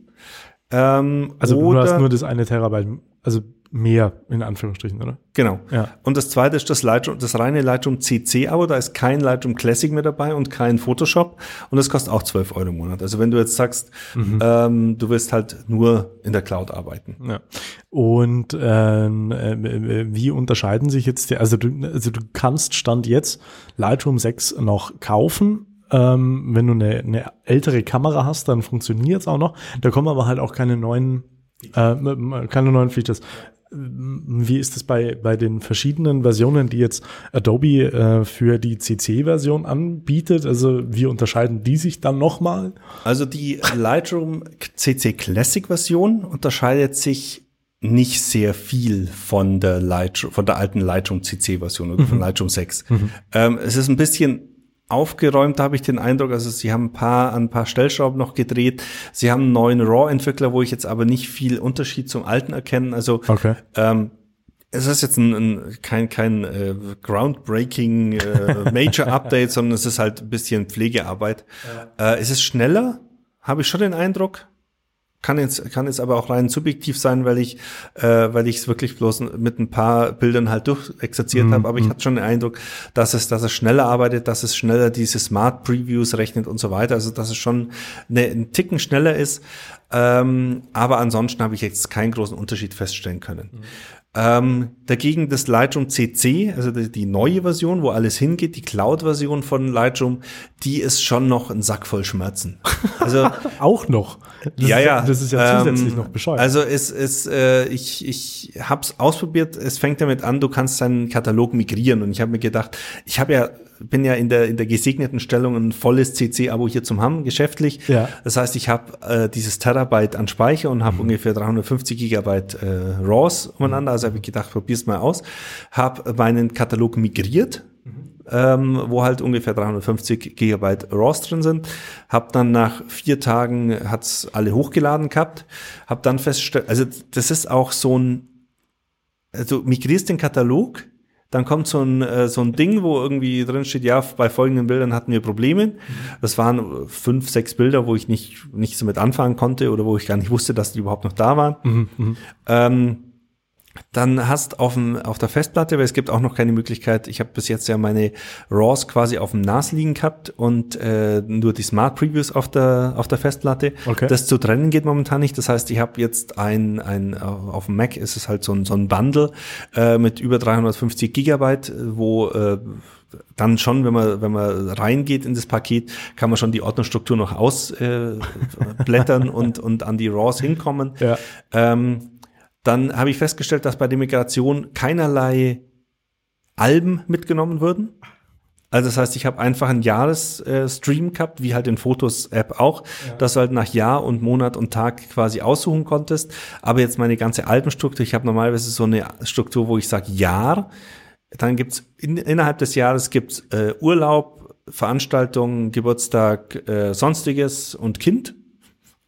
[0.70, 2.88] Ähm, also du hast nur das eine Terabyte,
[3.22, 3.40] also
[3.72, 5.16] mehr in Anführungsstrichen, oder?
[5.32, 5.60] Genau.
[5.70, 5.88] Ja.
[6.02, 8.66] Und das zweite ist das Lightroom, das reine Lightroom CC-Abo.
[8.66, 11.40] Da ist kein Lightroom Classic mehr dabei und kein Photoshop.
[11.70, 13.00] Und das kostet auch 12 Euro im Monat.
[13.00, 14.38] Also wenn du jetzt sagst, mhm.
[14.42, 17.16] ähm, du wirst halt nur in der Cloud arbeiten.
[17.26, 17.40] Ja.
[17.88, 23.40] Und ähm, äh, wie unterscheiden sich jetzt die, also du, also du kannst Stand jetzt
[23.78, 29.28] Lightroom 6 noch kaufen, ähm, wenn du eine, eine ältere Kamera hast, dann funktioniert es
[29.28, 29.56] auch noch.
[29.80, 31.24] Da kommen aber halt auch keine neuen
[31.74, 33.20] äh, keine neuen Features.
[33.72, 39.66] Wie ist es bei, bei den verschiedenen Versionen, die jetzt Adobe äh, für die CC-Version
[39.66, 40.46] anbietet?
[40.46, 42.74] Also wie unterscheiden die sich dann nochmal?
[43.04, 44.44] Also die Lightroom
[44.76, 47.46] CC Classic-Version unterscheidet sich
[47.80, 52.08] nicht sehr viel von der Lightroom, von der alten Lightroom CC-Version oder mhm.
[52.08, 52.84] von Lightroom 6.
[52.88, 53.10] Mhm.
[53.32, 54.51] Ähm, es ist ein bisschen
[54.92, 56.32] aufgeräumt, habe ich den Eindruck.
[56.32, 58.82] Also sie haben ein paar, an ein paar Stellschrauben noch gedreht.
[59.12, 62.94] Sie haben einen neuen RAW-Entwickler, wo ich jetzt aber nicht viel Unterschied zum alten erkenne.
[62.94, 63.54] Also okay.
[63.76, 64.10] ähm,
[64.70, 69.98] es ist jetzt ein, ein kein kein äh, groundbreaking äh, Major Update, sondern es ist
[69.98, 71.44] halt ein bisschen Pflegearbeit.
[71.98, 72.14] Ja.
[72.14, 73.00] Äh, es ist schneller,
[73.40, 74.46] habe ich schon den Eindruck.
[75.22, 77.56] Kann jetzt, kann jetzt aber auch rein subjektiv sein, weil ich,
[77.94, 81.54] äh, weil ich es wirklich bloß mit ein paar Bildern halt durchexerziert mhm.
[81.54, 81.68] habe.
[81.68, 81.90] Aber ich mhm.
[81.90, 82.58] hatte schon den Eindruck,
[82.92, 86.70] dass es, dass es schneller arbeitet, dass es schneller diese Smart Previews rechnet und so
[86.70, 86.96] weiter.
[86.96, 87.70] Also dass es schon
[88.10, 89.42] eine, ein Ticken schneller ist.
[89.92, 93.50] Ähm, aber ansonsten habe ich jetzt keinen großen Unterschied feststellen können.
[93.52, 93.62] Mhm.
[94.14, 99.42] Ähm, dagegen das Lightroom CC, also die, die, neue Version, wo alles hingeht, die Cloud-Version
[99.42, 100.20] von Lightroom,
[100.64, 102.60] die ist schon noch ein Sack voll Schmerzen.
[102.98, 104.18] Also auch noch.
[104.44, 105.00] Das ja, ja.
[105.00, 106.38] Das ist ja zusätzlich ähm, noch bescheuert.
[106.38, 109.56] Also es ist, äh, ich, ich habe es ausprobiert.
[109.56, 113.18] Es fängt damit an, du kannst deinen Katalog migrieren und ich habe mir gedacht, ich
[113.18, 113.50] habe ja
[113.84, 117.88] bin ja in der, in der gesegneten Stellung, ein volles CC-Abo hier zum haben, geschäftlich.
[117.88, 118.08] Ja.
[118.24, 121.02] Das heißt, ich habe äh, dieses Terabyte an Speicher und habe mhm.
[121.02, 122.66] ungefähr 350 Gigabyte äh,
[123.02, 123.92] RAWs umeinander.
[123.92, 125.22] Also habe ich gedacht, probier's mal aus.
[125.70, 127.92] Habe meinen Katalog migriert, mhm.
[128.30, 131.68] ähm, wo halt ungefähr 350 Gigabyte RAWs drin sind.
[132.08, 135.46] Hab dann nach vier Tagen hat's alle hochgeladen gehabt.
[135.86, 138.28] Hab dann festgestellt, also das ist auch so ein,
[139.32, 140.84] also migrierst den Katalog,
[141.32, 144.66] dann kommt so ein, äh, so ein Ding, wo irgendwie drin steht, ja, bei folgenden
[144.66, 145.72] Bildern hatten wir Probleme.
[146.20, 149.96] Das waren fünf, sechs Bilder, wo ich nicht, nicht so mit anfangen konnte oder wo
[149.96, 151.56] ich gar nicht wusste, dass die überhaupt noch da waren.
[151.64, 152.16] Mhm, mhm.
[152.46, 152.96] ähm,
[153.92, 157.20] dann hast auf, dem, auf der Festplatte, weil es gibt auch noch keine Möglichkeit, ich
[157.20, 158.12] habe bis jetzt ja meine
[158.50, 162.94] RAWs quasi auf dem NAS liegen gehabt und äh, nur die Smart Previews auf der,
[162.96, 163.72] auf der Festplatte.
[163.86, 164.06] Okay.
[164.06, 165.36] Das zu trennen geht momentan nicht.
[165.38, 168.64] Das heißt, ich habe jetzt ein, ein, auf dem Mac ist es halt so ein,
[168.64, 169.32] so ein Bundle
[169.74, 172.58] äh, mit über 350 Gigabyte, wo äh,
[173.36, 177.16] dann schon, wenn man, wenn man reingeht in das Paket, kann man schon die Ordnerstruktur
[177.16, 180.92] noch ausblättern äh, und, und an die RAWs hinkommen.
[180.98, 181.18] Ja.
[181.52, 182.11] Ähm,
[182.62, 185.62] dann habe ich festgestellt, dass bei der Migration keinerlei
[186.56, 187.94] Alben mitgenommen würden.
[188.70, 192.84] Also das heißt, ich habe einfach einen Jahresstream äh, gehabt, wie halt in Fotos-App auch,
[193.06, 193.14] ja.
[193.16, 196.32] dass du halt nach Jahr und Monat und Tag quasi aussuchen konntest.
[196.62, 200.70] Aber jetzt meine ganze Albenstruktur, ich habe normalerweise so eine Struktur, wo ich sage Jahr.
[201.36, 208.34] Dann gibt's in, innerhalb des Jahres gibt's äh, Urlaub, Veranstaltungen, Geburtstag, äh, sonstiges und Kind.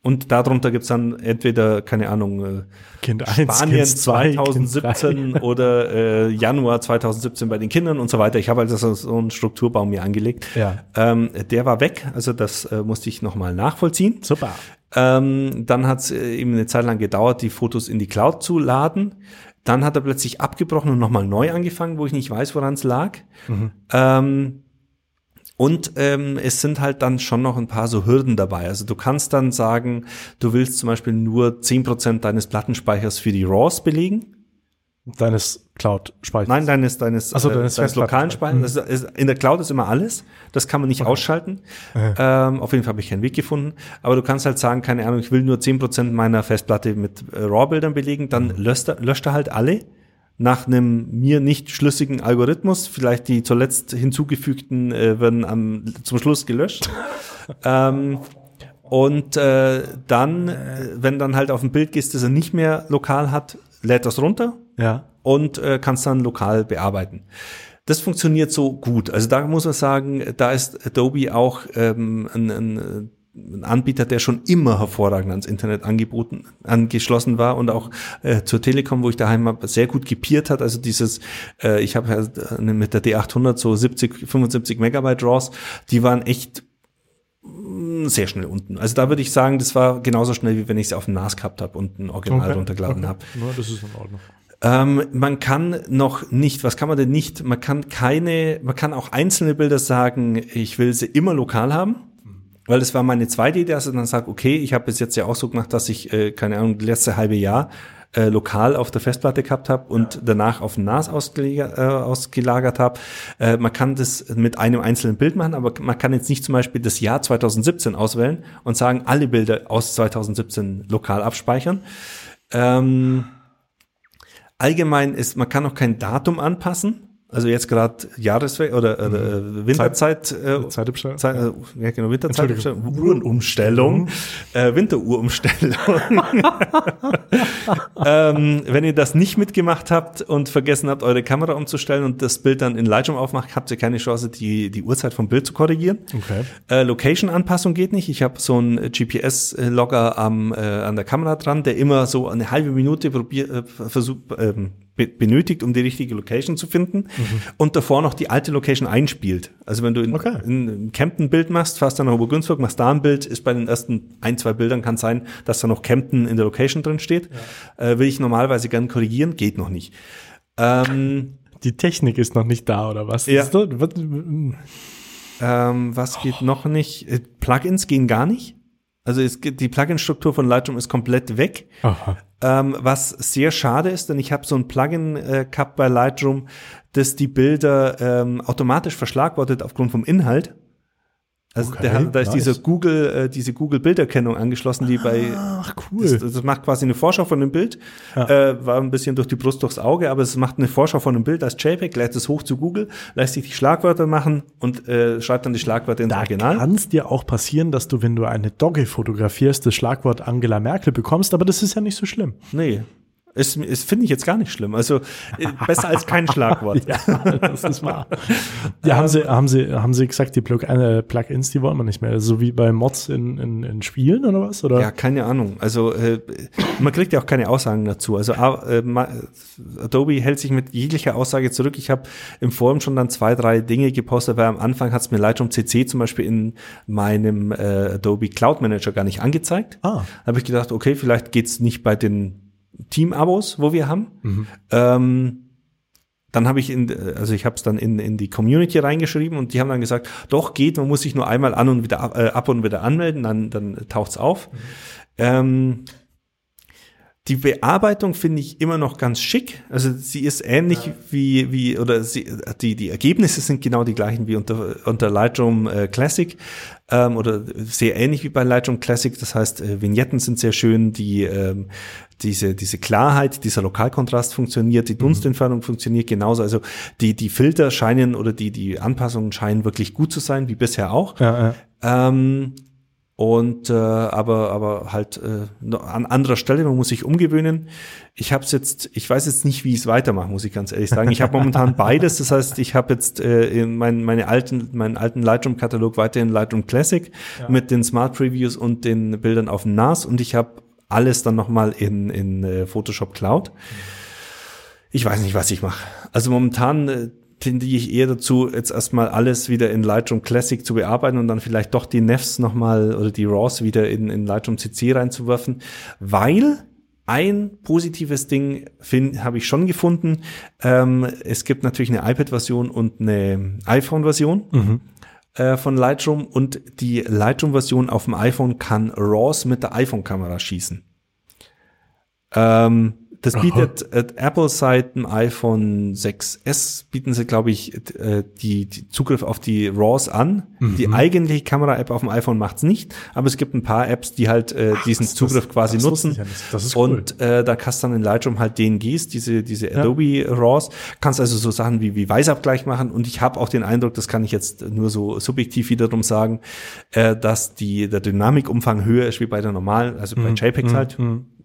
[0.05, 2.63] Und darunter gibt's dann entweder, keine Ahnung, äh,
[3.01, 8.19] kind 1, Spanien 2, 2017 kind oder äh, Januar 2017 bei den Kindern und so
[8.19, 8.39] weiter.
[8.39, 10.47] Ich habe also so einen Strukturbaum mir angelegt.
[10.55, 10.85] Ja.
[10.95, 14.19] Ähm, der war weg, also das äh, musste ich nochmal nachvollziehen.
[14.21, 14.51] Super.
[14.95, 18.59] Ähm, dann hat's äh, eben eine Zeit lang gedauert, die Fotos in die Cloud zu
[18.59, 19.15] laden.
[19.65, 22.85] Dann hat er plötzlich abgebrochen und nochmal neu angefangen, wo ich nicht weiß, woran es
[22.85, 23.17] lag.
[23.49, 23.71] Mhm.
[23.91, 24.64] Ähm,
[25.57, 28.67] und ähm, es sind halt dann schon noch ein paar so Hürden dabei.
[28.67, 30.07] Also du kannst dann sagen,
[30.41, 34.35] du willst zum Beispiel nur zehn Prozent deines Plattenspeichers für die RAWs belegen.
[35.19, 36.49] Deines Cloud-Speichers?
[36.49, 38.75] Nein, deines, deines, so, deines, äh, deines lokalen Speichers.
[38.75, 39.09] Mhm.
[39.15, 40.25] in der Cloud ist immer alles.
[40.53, 41.11] Das kann man nicht okay.
[41.11, 41.61] ausschalten.
[41.95, 42.49] Ja.
[42.49, 43.75] Ähm, auf jeden Fall habe ich keinen Weg gefunden.
[44.03, 47.23] Aber du kannst halt sagen, keine Ahnung, ich will nur zehn Prozent meiner Festplatte mit
[47.33, 48.31] äh, RAW-Bildern belegen.
[48.31, 48.57] Dann mhm.
[48.57, 49.85] löscht er, löscht er halt alle
[50.37, 52.87] nach einem mir nicht schlüssigen Algorithmus.
[52.87, 56.91] Vielleicht die zuletzt hinzugefügten äh, werden am, zum Schluss gelöscht.
[57.65, 58.19] ähm,
[58.83, 62.85] und äh, dann, äh, wenn dann halt auf ein Bild gehst, das er nicht mehr
[62.89, 65.05] lokal hat, lädt das runter ja.
[65.23, 67.25] und äh, kannst dann lokal bearbeiten.
[67.87, 69.11] Das funktioniert so gut.
[69.11, 74.21] Also da muss man sagen, da ist Adobe auch ähm, ein, ein ein Anbieter, der
[74.21, 77.91] schon immer hervorragend ans Internet angeboten, angeschlossen war und auch
[78.23, 80.63] äh, zur Telekom, wo ich daheim hab, sehr gut gepiert hat.
[80.63, 81.21] Also dieses,
[81.63, 85.51] äh, ich habe äh, mit der D800 so 70, 75 Megabyte RAWs,
[85.91, 86.63] die waren echt
[87.43, 88.79] mm, sehr schnell unten.
[88.79, 91.15] Also da würde ich sagen, das war genauso schnell, wie wenn ich es auf dem
[91.15, 93.07] NAS gehabt habe und ein Original okay, runtergeladen okay.
[93.09, 93.19] habe.
[93.35, 94.21] Ja, das ist in Ordnung.
[94.63, 97.43] Ähm, man kann noch nicht, was kann man denn nicht?
[97.43, 101.97] Man kann keine, man kann auch einzelne Bilder sagen, ich will sie immer lokal haben
[102.67, 105.17] weil das war meine zweite Idee, dass ich dann sage, okay, ich habe bis jetzt
[105.17, 107.71] ja auch so gemacht, dass ich, äh, keine Ahnung, das letzte halbe Jahr
[108.17, 110.21] äh, lokal auf der Festplatte gehabt habe und ja.
[110.25, 113.01] danach auf dem NAS ausgelagert, äh, ausgelagert habe.
[113.39, 116.53] Äh, man kann das mit einem einzelnen Bild machen, aber man kann jetzt nicht zum
[116.53, 121.83] Beispiel das Jahr 2017 auswählen und sagen, alle Bilder aus 2017 lokal abspeichern.
[122.53, 123.25] Ähm,
[124.59, 127.04] allgemein ist, man kann auch kein Datum anpassen.
[127.35, 129.63] Also jetzt gerade Jahreswechsel oder, oder mhm.
[129.63, 131.19] äh, Winterzeit, äh, Zeitumstellung.
[131.19, 134.09] Zeit, äh, ja genau, Winterzeitumstellung, Uhrenumstellung, mhm.
[134.53, 135.75] äh, Winteruhrumstellung.
[138.07, 142.39] ähm, wenn ihr das nicht mitgemacht habt und vergessen habt, eure Kamera umzustellen und das
[142.39, 145.53] Bild dann in Lightroom aufmacht, habt ihr keine Chance, die, die Uhrzeit vom Bild zu
[145.53, 145.99] korrigieren.
[146.15, 146.45] Okay.
[146.71, 148.09] Äh, Location-Anpassung geht nicht.
[148.09, 152.51] Ich habe so einen GPS-Logger am äh, an der Kamera dran, der immer so eine
[152.51, 157.43] halbe Minute probiert, äh, versucht, ähm, benötigt, um die richtige Location zu finden mhm.
[157.57, 159.51] und davor noch die alte Location einspielt.
[159.67, 160.39] Also wenn du in, okay.
[160.45, 163.43] in, in Kempten ein Bild machst, fährst dann nach Obergünzburg, machst da ein Bild, ist
[163.43, 166.83] bei den ersten ein, zwei Bildern kann sein, dass da noch Kempten in der Location
[166.83, 167.29] drin steht.
[167.79, 167.91] Ja.
[167.91, 169.93] Äh, will ich normalerweise gern korrigieren, geht noch nicht.
[170.57, 173.27] Ähm, die Technik ist noch nicht da, oder was?
[173.27, 173.45] Ja.
[175.41, 176.45] Ähm, was geht oh.
[176.45, 177.09] noch nicht?
[177.09, 178.57] Äh, Plugins gehen gar nicht.
[179.05, 181.69] Also es gibt, die Plugin-Struktur von Lightroom ist komplett weg.
[182.41, 186.49] Ähm, was sehr schade ist, denn ich habe so ein Plugin äh, gehabt bei Lightroom,
[186.93, 190.55] das die Bilder ähm, automatisch verschlagwortet aufgrund vom Inhalt.
[191.57, 192.35] Also Okay, der, da ist nice.
[192.45, 196.95] diese Google, äh, diese Google Bilderkennung angeschlossen, die bei Ach, das, das macht quasi eine
[196.95, 197.79] Vorschau von dem Bild.
[198.17, 201.15] Äh, war ein bisschen durch die Brust durchs Auge, aber es macht eine Vorschau von
[201.15, 204.89] dem Bild als JPEG, lädt es hoch zu Google, lässt sich die Schlagwörter machen und
[204.89, 206.59] äh, schreibt dann die Schlagwörter ins Da Original.
[206.59, 210.59] kann es dir auch passieren, dass du, wenn du eine Dogge fotografierst, das Schlagwort Angela
[210.59, 212.35] Merkel bekommst, aber das ist ja nicht so schlimm.
[212.51, 212.83] Nee.
[213.35, 214.77] Ist, ist finde ich jetzt gar nicht schlimm.
[214.77, 215.01] Also
[215.39, 216.83] äh, besser als kein Schlagwort.
[216.87, 218.07] Ja, das ist wahr.
[218.85, 222.03] Ja, haben sie, haben sie, haben sie gesagt, die äh, Plugins, die wollen wir nicht
[222.03, 222.21] mehr.
[222.21, 224.63] So wie bei Mods in, in, in Spielen oder was?
[224.65, 224.81] Oder?
[224.81, 225.57] Ja, keine Ahnung.
[225.61, 226.21] Also äh,
[226.81, 228.17] man kriegt ja auch keine Aussagen dazu.
[228.17, 228.83] Also äh,
[229.83, 231.79] Adobe hält sich mit jeglicher Aussage zurück.
[231.79, 232.03] Ich habe
[232.41, 235.51] im Forum schon dann zwei, drei Dinge gepostet, weil am Anfang hat es mir Lightroom
[235.51, 236.55] CC zum Beispiel in
[236.87, 239.79] meinem äh, Adobe Cloud Manager gar nicht angezeigt.
[239.83, 240.05] Ah.
[240.27, 242.44] habe ich gedacht, okay, vielleicht geht's nicht bei den
[242.91, 244.09] Team-Abos, wo wir haben.
[244.71, 245.41] Ähm,
[246.33, 249.55] dann habe ich in, also ich habe es dann in, in die Community reingeschrieben und
[249.55, 252.17] die haben dann gesagt, doch geht, man muss sich nur einmal an und wieder ab,
[252.17, 254.51] äh, ab und wieder anmelden, dann, dann taucht's auf.
[255.17, 255.85] Ähm,
[257.27, 259.63] die Bearbeitung finde ich immer noch ganz schick.
[259.71, 264.27] Also sie ist ähnlich wie, wie, oder sie, die, die Ergebnisse sind genau die gleichen
[264.27, 266.37] wie unter, unter Lightroom äh, Classic
[266.91, 269.19] ähm, oder sehr ähnlich wie bei Lightroom Classic.
[269.19, 271.71] Das heißt, äh, Vignetten sind sehr schön, die, ähm,
[272.21, 276.43] diese, diese Klarheit, dieser Lokalkontrast funktioniert, die Dunstentfernung funktioniert genauso.
[276.43, 276.61] Also
[277.01, 280.93] die, die Filter scheinen oder die, die Anpassungen scheinen wirklich gut zu sein, wie bisher
[280.93, 281.19] auch.
[281.21, 282.09] Ja, ja.
[282.09, 282.53] Ähm,
[283.17, 287.69] und äh, aber aber halt äh, an anderer Stelle, man muss sich umgewöhnen.
[288.15, 290.91] Ich habe jetzt, ich weiß jetzt nicht, wie ich es weitermache, muss ich ganz ehrlich
[290.91, 291.13] sagen.
[291.13, 294.97] Ich habe momentan beides, das heißt, ich habe jetzt äh, in mein, meine alten, meinen
[294.97, 297.13] alten Lightroom-Katalog weiterhin Lightroom Classic
[297.49, 301.37] mit den Smart Previews und den Bildern auf dem NAS und ich habe alles dann
[301.37, 303.53] nochmal in, in äh, Photoshop Cloud.
[304.91, 305.85] Ich weiß nicht, was ich mache.
[306.13, 307.11] Also momentan äh,
[307.45, 311.41] tendiere ich eher dazu, jetzt erstmal alles wieder in Lightroom Classic zu bearbeiten und dann
[311.41, 315.61] vielleicht doch die Nefs nochmal oder die RAWs wieder in, in Lightroom CC reinzuwerfen,
[316.01, 316.65] weil
[317.07, 318.65] ein positives Ding
[319.19, 320.23] habe ich schon gefunden.
[320.63, 324.81] Ähm, es gibt natürlich eine iPad-Version und eine iPhone-Version
[325.35, 330.83] äh, von Lightroom und die Lightroom-Version auf dem iPhone kann RAWs mit der iPhone-Kamera schießen.
[332.35, 338.67] Ähm, das bietet äh, Apple seit dem iPhone 6S bieten sie, glaube ich, äh, die,
[338.67, 340.45] die Zugriff auf die RAWs an.
[340.61, 344.29] Die eigentliche Kamera-App auf dem iPhone macht's nicht, aber es gibt ein paar Apps, die
[344.29, 346.15] halt äh, diesen das- Zugriff quasi das nutzen.
[346.15, 346.25] ja.
[346.53, 346.91] Das ist cool.
[346.91, 350.71] Und äh, da kannst du dann in Lightroom halt DNGs, diese diese Adobe RAWs,
[351.01, 352.91] kannst also so Sachen wie wie Weißabgleich machen.
[352.91, 356.41] Und ich habe auch den Eindruck, das kann ich jetzt nur so subjektiv wiederum sagen,
[356.93, 360.23] äh, dass die der Dynamikumfang höher ist wie bei der normalen, also Mhm.
[360.25, 360.97] bei JPEGs halt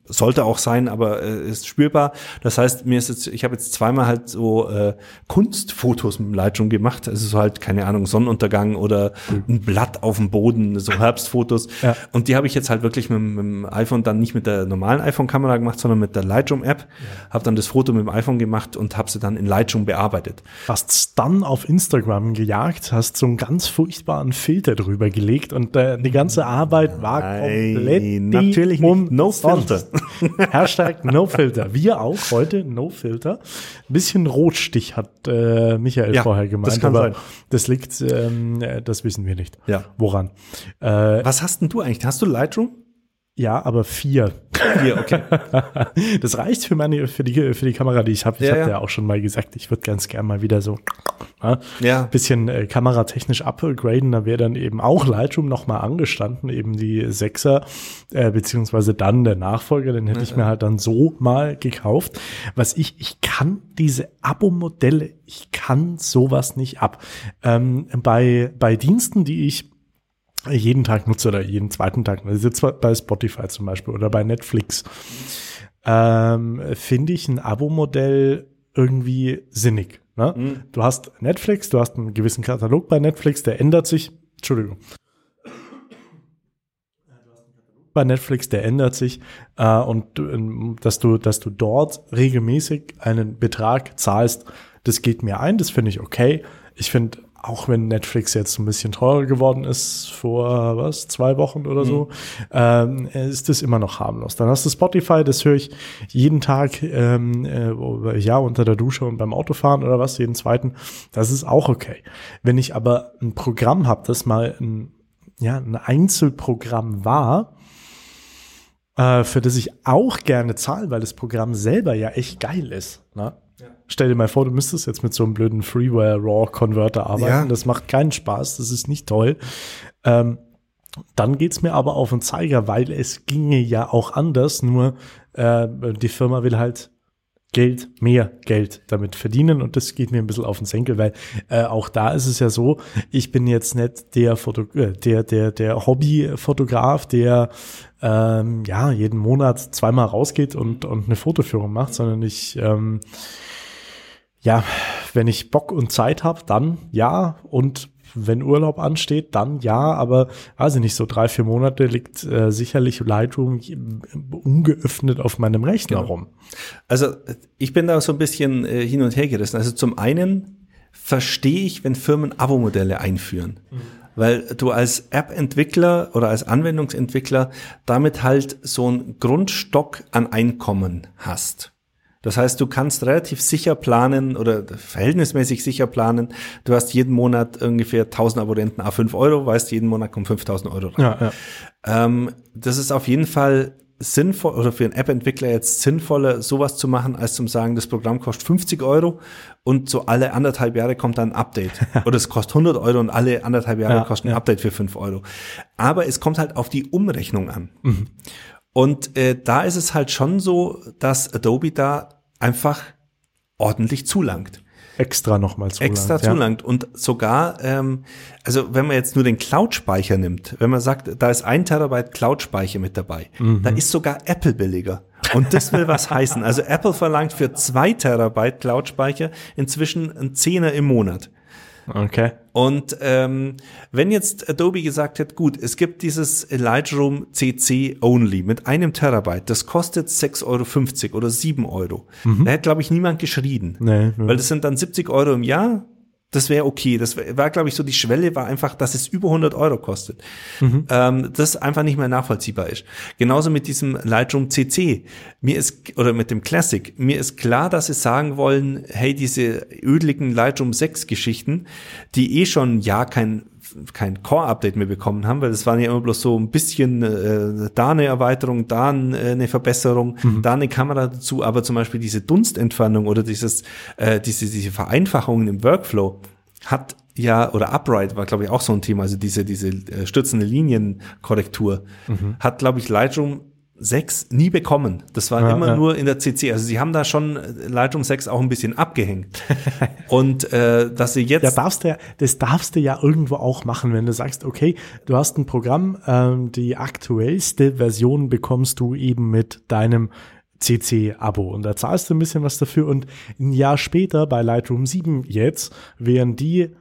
[0.10, 2.14] sollte auch sein, aber äh, ist spürbar.
[2.42, 4.96] Das heißt, mir ist jetzt, ich habe jetzt zweimal halt so äh,
[5.28, 7.08] Kunstfotos mit dem Lightroom gemacht.
[7.08, 9.14] Also so halt, keine Ahnung, Sonnenuntergang oder
[9.48, 11.68] ein Blatt auf dem Boden, so Herbstfotos.
[11.82, 11.96] Ja.
[12.12, 14.66] Und die habe ich jetzt halt wirklich mit, mit dem iPhone dann nicht mit der
[14.66, 16.88] normalen iPhone-Kamera gemacht, sondern mit der Lightroom-App.
[17.30, 20.44] Habe dann das Foto mit dem iPhone gemacht und habe sie dann in Lightroom bearbeitet.
[20.68, 25.98] Hast dann auf Instagram gejagt, hast so einen ganz furchtbaren Filter drüber gelegt und äh,
[25.98, 29.12] die ganze Arbeit war Nein, komplett natürlich nicht.
[29.12, 29.32] No.
[29.32, 29.84] Filter.
[30.52, 31.74] Hashtag No Filter.
[31.74, 33.40] Wir auch heute No Filter.
[33.90, 37.22] Ein bisschen Rotstich hat äh, Michael Ja, vorher gemeint, das kann aber sein.
[37.50, 39.58] das liegt, ähm, äh, das wissen wir nicht.
[39.68, 39.86] Ja.
[39.98, 40.32] Woran?
[40.80, 40.88] Äh,
[41.24, 42.06] Was hast denn du eigentlich?
[42.06, 42.72] Hast du Lightroom?
[43.40, 44.34] Ja, aber vier.
[44.84, 45.22] Hier, okay.
[46.22, 48.36] Das reicht für meine, für die, für die Kamera, die ich habe.
[48.40, 48.68] Ich Ja, habe ja.
[48.70, 50.78] ja auch schon mal gesagt, ich würde ganz gern mal wieder so
[51.42, 52.02] ja, Ja.
[52.04, 54.12] bisschen äh, kameratechnisch upgraden.
[54.12, 57.64] Da wäre dann eben auch Lightroom nochmal angestanden, eben die 6er,
[58.12, 62.20] äh, beziehungsweise dann der Nachfolger, den hätte ich mir halt dann so mal gekauft.
[62.56, 67.02] Was ich, ich kann diese Abo-Modelle, ich kann sowas nicht ab.
[67.44, 69.70] Ähm, bei, bei Diensten, die ich
[70.50, 72.26] jeden Tag nutze oder jeden zweiten Tag.
[72.26, 74.84] Also jetzt bei Spotify zum Beispiel oder bei Netflix.
[75.86, 80.02] Ähm, finde ich ein Abo-Modell irgendwie sinnig.
[80.16, 80.66] Ne?
[80.72, 84.12] Du hast Netflix, du hast einen gewissen Katalog bei Netflix, der ändert sich.
[84.36, 84.78] Entschuldigung.
[87.94, 89.20] Bei Netflix, der ändert sich
[89.58, 94.46] äh, und ähm, dass du, dass du dort regelmäßig einen Betrag zahlst,
[94.84, 96.44] das geht mir ein, das finde ich okay.
[96.76, 101.66] Ich finde, auch wenn Netflix jetzt ein bisschen teurer geworden ist vor was zwei Wochen
[101.66, 102.10] oder so,
[102.52, 104.36] ähm, ist das immer noch harmlos.
[104.36, 105.72] Dann hast du Spotify, das höre ich
[106.10, 110.74] jeden Tag, ähm, äh, ja unter der Dusche und beim Autofahren oder was jeden zweiten.
[111.12, 112.04] Das ist auch okay.
[112.44, 114.92] Wenn ich aber ein Programm habe, das mal ein
[115.40, 117.56] ja, ein Einzelprogramm war,
[118.98, 123.02] äh, für das ich auch gerne zahle, weil das Programm selber ja echt geil ist.
[123.16, 123.34] Ne?
[123.90, 127.28] Stell dir mal vor, du müsstest jetzt mit so einem blöden Freeware-RAW-Converter arbeiten.
[127.28, 127.46] Ja.
[127.46, 129.38] Das macht keinen Spaß, das ist nicht toll.
[130.06, 130.38] Ähm,
[131.16, 134.96] dann geht's mir aber auf den Zeiger, weil es ginge ja auch anders, nur
[135.34, 135.68] äh,
[136.02, 136.92] die Firma will halt
[137.52, 141.14] Geld, mehr Geld damit verdienen und das geht mir ein bisschen auf den Senkel, weil
[141.48, 142.80] äh, auch da ist es ja so,
[143.10, 147.50] ich bin jetzt nicht der Foto äh, der der der Hobbyfotograf, der
[148.04, 153.00] ähm, ja jeden Monat zweimal rausgeht und und eine Fotoführung macht, sondern ich ähm,
[154.42, 154.64] ja,
[155.14, 160.30] wenn ich Bock und Zeit habe, dann ja und wenn Urlaub ansteht, dann ja, aber
[160.58, 163.60] weiß ich nicht, so drei, vier Monate liegt äh, sicherlich Lightroom
[164.32, 166.08] ungeöffnet auf meinem Rechner genau.
[166.08, 166.28] rum.
[166.88, 167.16] Also
[167.58, 169.58] ich bin da so ein bisschen äh, hin und her gerissen.
[169.58, 173.60] Also zum einen verstehe ich, wenn Firmen Abo-Modelle einführen.
[173.72, 173.82] Mhm.
[174.16, 177.52] Weil du als App-Entwickler oder als Anwendungsentwickler
[177.86, 181.72] damit halt so einen Grundstock an Einkommen hast.
[182.22, 186.30] Das heißt, du kannst relativ sicher planen oder verhältnismäßig sicher planen.
[186.66, 190.74] Du hast jeden Monat ungefähr 1000 Abonnenten a 5 Euro, weißt, jeden Monat kommen 5000
[190.74, 191.06] Euro rein.
[191.06, 192.06] Ja, ja.
[192.06, 196.88] Ähm, das ist auf jeden Fall sinnvoll oder für einen App-Entwickler jetzt sinnvoller, sowas zu
[196.88, 199.20] machen, als zum sagen, das Programm kostet 50 Euro
[199.64, 201.86] und so alle anderthalb Jahre kommt dann ein Update.
[202.06, 204.96] oder es kostet 100 Euro und alle anderthalb Jahre ja, kostet ein Update für 5
[204.96, 205.22] Euro.
[205.76, 207.72] Aber es kommt halt auf die Umrechnung an.
[207.82, 208.08] Mhm.
[208.80, 212.08] Und äh, da ist es halt schon so, dass Adobe da
[212.40, 212.82] einfach
[213.58, 214.64] ordentlich zulangt.
[214.98, 215.92] Extra nochmal zulangt.
[215.92, 216.62] Extra zulangt.
[216.62, 216.68] Ja.
[216.70, 218.06] Und sogar, ähm,
[218.46, 222.14] also wenn man jetzt nur den Cloud-Speicher nimmt, wenn man sagt, da ist ein Terabyte
[222.14, 223.64] Cloud-Speicher mit dabei, mhm.
[223.64, 225.04] da ist sogar Apple billiger.
[225.34, 226.42] Und das will was heißen.
[226.46, 231.30] Also Apple verlangt für zwei Terabyte Cloud-Speicher inzwischen einen Zehner im Monat.
[231.94, 232.32] Okay.
[232.52, 233.56] Und ähm,
[233.92, 239.50] wenn jetzt Adobe gesagt hätte, gut, es gibt dieses Lightroom CC Only mit einem Terabyte,
[239.50, 240.44] das kostet 6,50
[241.12, 242.08] Euro oder 7 Euro.
[242.24, 242.46] Mhm.
[242.46, 243.78] Da hätte, glaube ich, niemand geschrien.
[243.80, 244.14] Nee, nee.
[244.18, 245.86] Weil das sind dann 70 Euro im Jahr
[246.32, 246.98] das wäre okay.
[246.98, 250.22] Das war, glaube ich, so die Schwelle war einfach, dass es über 100 Euro kostet.
[250.60, 250.86] Mhm.
[250.90, 252.86] Ähm, das einfach nicht mehr nachvollziehbar ist.
[253.18, 255.06] Genauso mit diesem Lightroom CC.
[255.42, 256.94] Mir ist, oder mit dem Classic.
[257.00, 261.66] Mir ist klar, dass sie sagen wollen, hey, diese ödeligen Lightroom 6 Geschichten,
[262.14, 263.44] die eh schon ja kein
[263.94, 267.70] kein Core-Update mehr bekommen haben, weil das waren ja immer bloß so ein bisschen äh,
[267.74, 270.42] da eine Erweiterung, da äh, eine Verbesserung, mhm.
[270.42, 273.64] da eine Kamera dazu, aber zum Beispiel diese Dunstentfernung oder dieses,
[273.98, 276.22] äh, diese, diese Vereinfachungen im Workflow
[276.66, 280.06] hat ja, oder Upright war, glaube ich, auch so ein Thema, also diese, diese äh,
[280.06, 282.38] stürzende Linienkorrektur, mhm.
[282.40, 283.42] hat, glaube ich, Lightroom
[283.80, 285.04] 6 nie bekommen.
[285.14, 285.76] Das war ja, immer ja.
[285.76, 286.52] nur in der CC.
[286.52, 289.42] Also sie haben da schon äh, Leitung 6 auch ein bisschen abgehängt.
[290.10, 291.44] Und äh, dass sie jetzt.
[291.44, 294.76] Ja, darfst du, das darfst du ja irgendwo auch machen, wenn du sagst, okay,
[295.06, 300.10] du hast ein Programm, ähm, die aktuellste Version bekommst du eben mit deinem
[300.60, 303.08] CC-Abo und da zahlst du ein bisschen was dafür und
[303.40, 306.72] ein Jahr später bei Lightroom 7 jetzt wären die,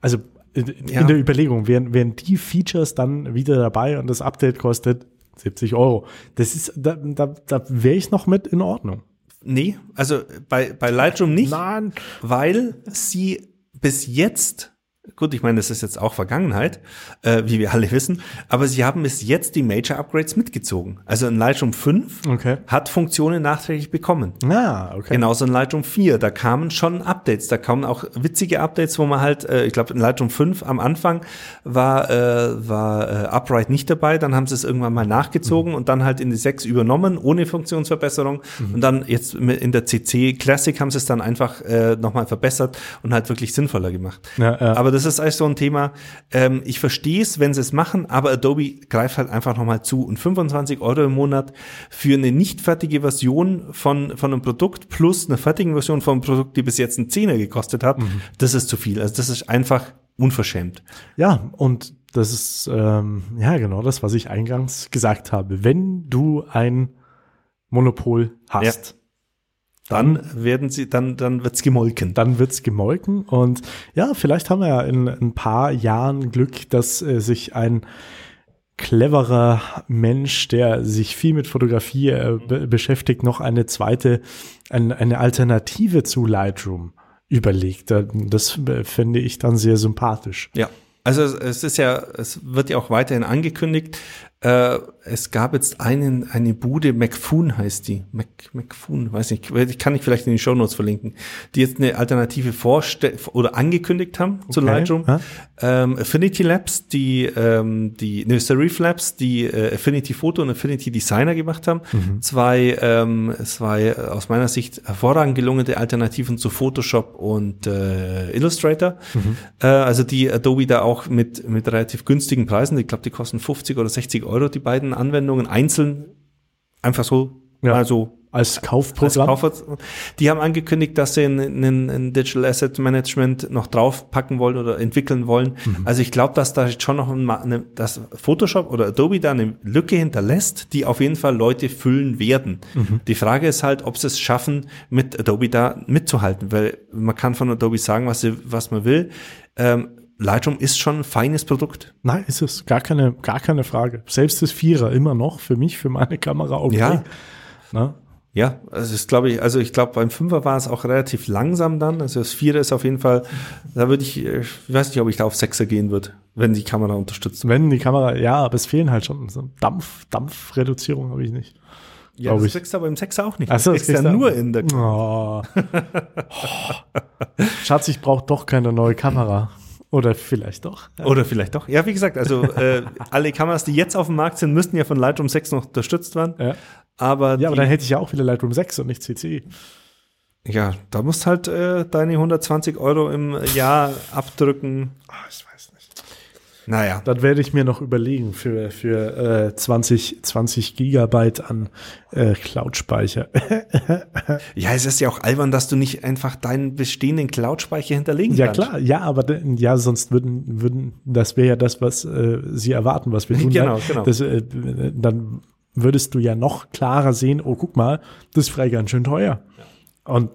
[0.00, 0.18] also
[0.52, 1.02] in ja.
[1.02, 5.06] der Überlegung, wären, wären die Features dann wieder dabei und das Update kostet
[5.36, 6.06] 70 Euro.
[6.34, 9.02] Das ist, da, da, da wäre ich noch mit in Ordnung.
[9.42, 11.50] Nee, also bei, bei Lightroom nicht.
[11.50, 11.92] Nein.
[12.20, 14.75] Weil sie bis jetzt
[15.14, 16.80] Gut, ich meine, das ist jetzt auch Vergangenheit,
[17.22, 20.98] äh, wie wir alle wissen, aber sie haben bis jetzt die Major Upgrades mitgezogen.
[21.06, 22.56] Also ein Lightroom 5 okay.
[22.66, 24.32] hat Funktionen nachträglich bekommen.
[24.44, 25.14] Ah, okay.
[25.14, 29.20] Genauso ein Lightroom 4, da kamen schon Updates, da kamen auch witzige Updates, wo man
[29.20, 31.20] halt, äh, ich glaube, in Lightroom 5 am Anfang
[31.62, 35.76] war, äh, war äh, Upright nicht dabei, dann haben sie es irgendwann mal nachgezogen mhm.
[35.76, 38.74] und dann halt in die 6 übernommen, ohne Funktionsverbesserung mhm.
[38.74, 42.76] und dann jetzt in der CC Classic haben sie es dann einfach äh, nochmal verbessert
[43.02, 44.20] und halt wirklich sinnvoller gemacht.
[44.36, 44.76] Ja, ja.
[44.76, 45.92] Aber das ist eigentlich so ein Thema.
[46.32, 50.04] Ähm, ich verstehe es, wenn sie es machen, aber Adobe greift halt einfach nochmal zu.
[50.04, 51.52] Und 25 Euro im Monat
[51.90, 56.20] für eine nicht fertige Version von, von einem Produkt plus eine fertige Version von einem
[56.22, 58.22] Produkt, die bis jetzt einen Zehner gekostet hat, mhm.
[58.38, 59.00] das ist zu viel.
[59.00, 60.82] Also das ist einfach unverschämt.
[61.16, 65.62] Ja, und das ist ähm, ja genau das, was ich eingangs gesagt habe.
[65.62, 66.90] Wenn du ein
[67.68, 69.05] Monopol hast, ja
[69.88, 72.14] dann werden sie, dann, dann wird's gemolken.
[72.14, 73.62] Dann wird's gemolken und
[73.94, 77.82] ja, vielleicht haben wir ja in ein paar Jahren Glück, dass äh, sich ein
[78.76, 84.20] cleverer Mensch, der sich viel mit Fotografie äh, be beschäftigt, noch eine zweite,
[84.70, 86.92] ein, eine Alternative zu Lightroom
[87.28, 87.90] überlegt.
[87.90, 90.50] Das äh, finde ich dann sehr sympathisch.
[90.54, 90.68] Ja.
[91.04, 93.96] Also es ist ja, es wird ja auch weiterhin angekündigt,
[94.40, 98.04] Äh, es gab jetzt einen, eine Bude, McFoon heißt die.
[98.12, 101.14] Mac, McFoon, weiß nicht, ich kann ich vielleicht in die Show Notes verlinken,
[101.54, 104.52] die jetzt eine Alternative vorstellen oder angekündigt haben okay.
[104.52, 105.04] zu Lightroom.
[105.06, 105.20] Ja.
[105.62, 110.90] Ähm, Affinity Labs, die, ähm, die, ne, Serif Labs, die äh, Affinity Photo und Affinity
[110.90, 111.80] Designer gemacht haben.
[111.92, 112.20] Mhm.
[112.20, 118.96] Zwei, ähm, zwei aus meiner Sicht hervorragend gelungene Alternativen zu Photoshop und äh, Illustrator.
[119.14, 119.36] Mhm.
[119.62, 122.76] Äh, also die Adobe da auch mit, mit relativ günstigen Preisen.
[122.76, 126.06] Ich glaube, die kosten 50 oder 60 Euro, die beiden Anwendungen, einzeln
[126.82, 127.72] einfach so, ja.
[127.72, 129.28] also als Kaufprogramm.
[129.30, 129.78] Als Kauf,
[130.18, 135.56] die haben angekündigt, dass sie ein, Digital Asset Management noch draufpacken wollen oder entwickeln wollen.
[135.64, 135.86] Mhm.
[135.86, 139.56] Also ich glaube, dass da schon noch ein, eine, dass Photoshop oder Adobe da eine
[139.62, 142.60] Lücke hinterlässt, die auf jeden Fall Leute füllen werden.
[142.74, 143.00] Mhm.
[143.08, 147.34] Die Frage ist halt, ob sie es schaffen, mit Adobe da mitzuhalten, weil man kann
[147.34, 149.08] von Adobe sagen, was, sie, was man will.
[149.56, 149.88] Ähm,
[150.18, 151.94] Lightroom ist schon ein feines Produkt.
[152.02, 152.64] Nein, ist es.
[152.64, 154.02] Gar keine, gar keine Frage.
[154.06, 156.76] Selbst das Vierer immer noch für mich, für meine Kamera okay.
[156.76, 157.04] Ja.
[157.72, 157.94] Na?
[158.32, 161.78] Ja, also ist glaube ich, also ich glaube beim Fünfer war es auch relativ langsam
[161.78, 162.02] dann.
[162.02, 163.22] Also das Vierer ist auf jeden Fall,
[163.74, 166.62] da würde ich, ich weiß nicht, ob ich da auf Sechser gehen würde, wenn die
[166.64, 167.48] Kamera unterstützt.
[167.48, 171.56] Wenn die Kamera, ja, aber es fehlen halt schon so Dampf, Dampfreduzierung habe ich nicht.
[172.16, 172.52] Ja, das ich.
[172.52, 173.50] kriegst du aber im Sechser auch nicht.
[173.50, 175.42] Ach so, das ja nur in der Kamera.
[177.38, 177.42] Oh.
[177.64, 179.50] Schatz, ich brauche doch keine neue Kamera.
[179.90, 180.90] Oder vielleicht doch.
[181.04, 181.68] Oder vielleicht doch.
[181.68, 184.84] Ja, wie gesagt, also äh, alle Kameras, die jetzt auf dem Markt sind, müssten ja
[184.84, 186.34] von Lightroom 6 noch unterstützt werden.
[186.38, 186.54] Ja.
[186.96, 189.44] Aber, ja, aber dann hätte ich ja auch wieder Lightroom 6 und nicht CC.
[190.46, 194.92] Ja, da musst halt äh, deine 120 Euro im Jahr abdrücken.
[195.08, 195.75] Oh, ich weiß nicht.
[196.66, 197.00] Naja.
[197.04, 201.68] Dann werde ich mir noch überlegen für, für äh, 20, 20 Gigabyte an
[202.10, 203.28] äh, Cloud-Speicher.
[204.54, 208.46] ja, es ist ja auch albern, dass du nicht einfach deinen bestehenden Cloud-Speicher hinterlegen ja,
[208.46, 208.60] kannst.
[208.60, 208.78] Ja, klar.
[208.80, 209.24] Ja, aber
[209.56, 213.50] ja, sonst würden, würden das wäre ja das, was äh, sie erwarten, was wir tun.
[213.50, 214.02] genau, genau.
[214.02, 214.42] Das, äh,
[214.94, 215.42] dann
[215.74, 218.00] würdest du ja noch klarer sehen, oh, guck mal,
[218.34, 219.40] das ist frei ganz schön teuer.
[219.58, 220.14] Ja.
[220.14, 220.30] Und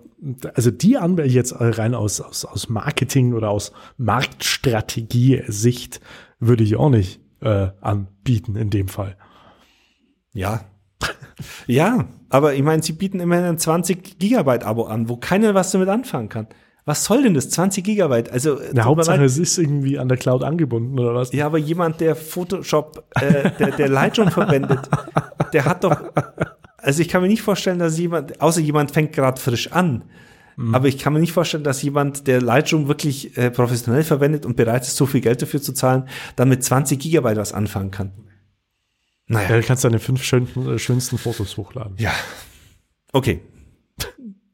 [0.54, 6.00] also die Anwälte jetzt rein aus, aus, aus Marketing oder aus Marktstrategie-Sicht
[6.40, 9.18] würde ich auch nicht äh, anbieten in dem Fall.
[10.34, 10.62] Ja.
[11.68, 15.72] ja, aber ich meine, sie bieten immerhin ein 20 Gigabyte Abo an, wo keiner was
[15.72, 16.48] damit anfangen kann.
[16.86, 17.50] Was soll denn das?
[17.52, 18.32] 20 Gigabyte?
[18.32, 21.32] Also der Hauptsache, es ist irgendwie an der Cloud angebunden oder was?
[21.32, 24.90] Ja, aber jemand, der Photoshop, äh, der, der Lightroom verwendet,
[25.54, 26.02] der hat doch.
[26.82, 30.04] Also ich kann mir nicht vorstellen, dass jemand, außer jemand fängt gerade frisch an,
[30.56, 30.74] mhm.
[30.74, 34.56] aber ich kann mir nicht vorstellen, dass jemand, der Lightroom wirklich äh, professionell verwendet und
[34.56, 38.12] bereit ist, so viel Geld dafür zu zahlen, dann mit 20 Gigabyte was anfangen kann.
[39.28, 39.50] Naja.
[39.50, 41.94] Ja, du kannst deine fünf schönsten, äh, schönsten Fotos hochladen.
[41.98, 42.14] Ja.
[43.14, 43.42] Okay.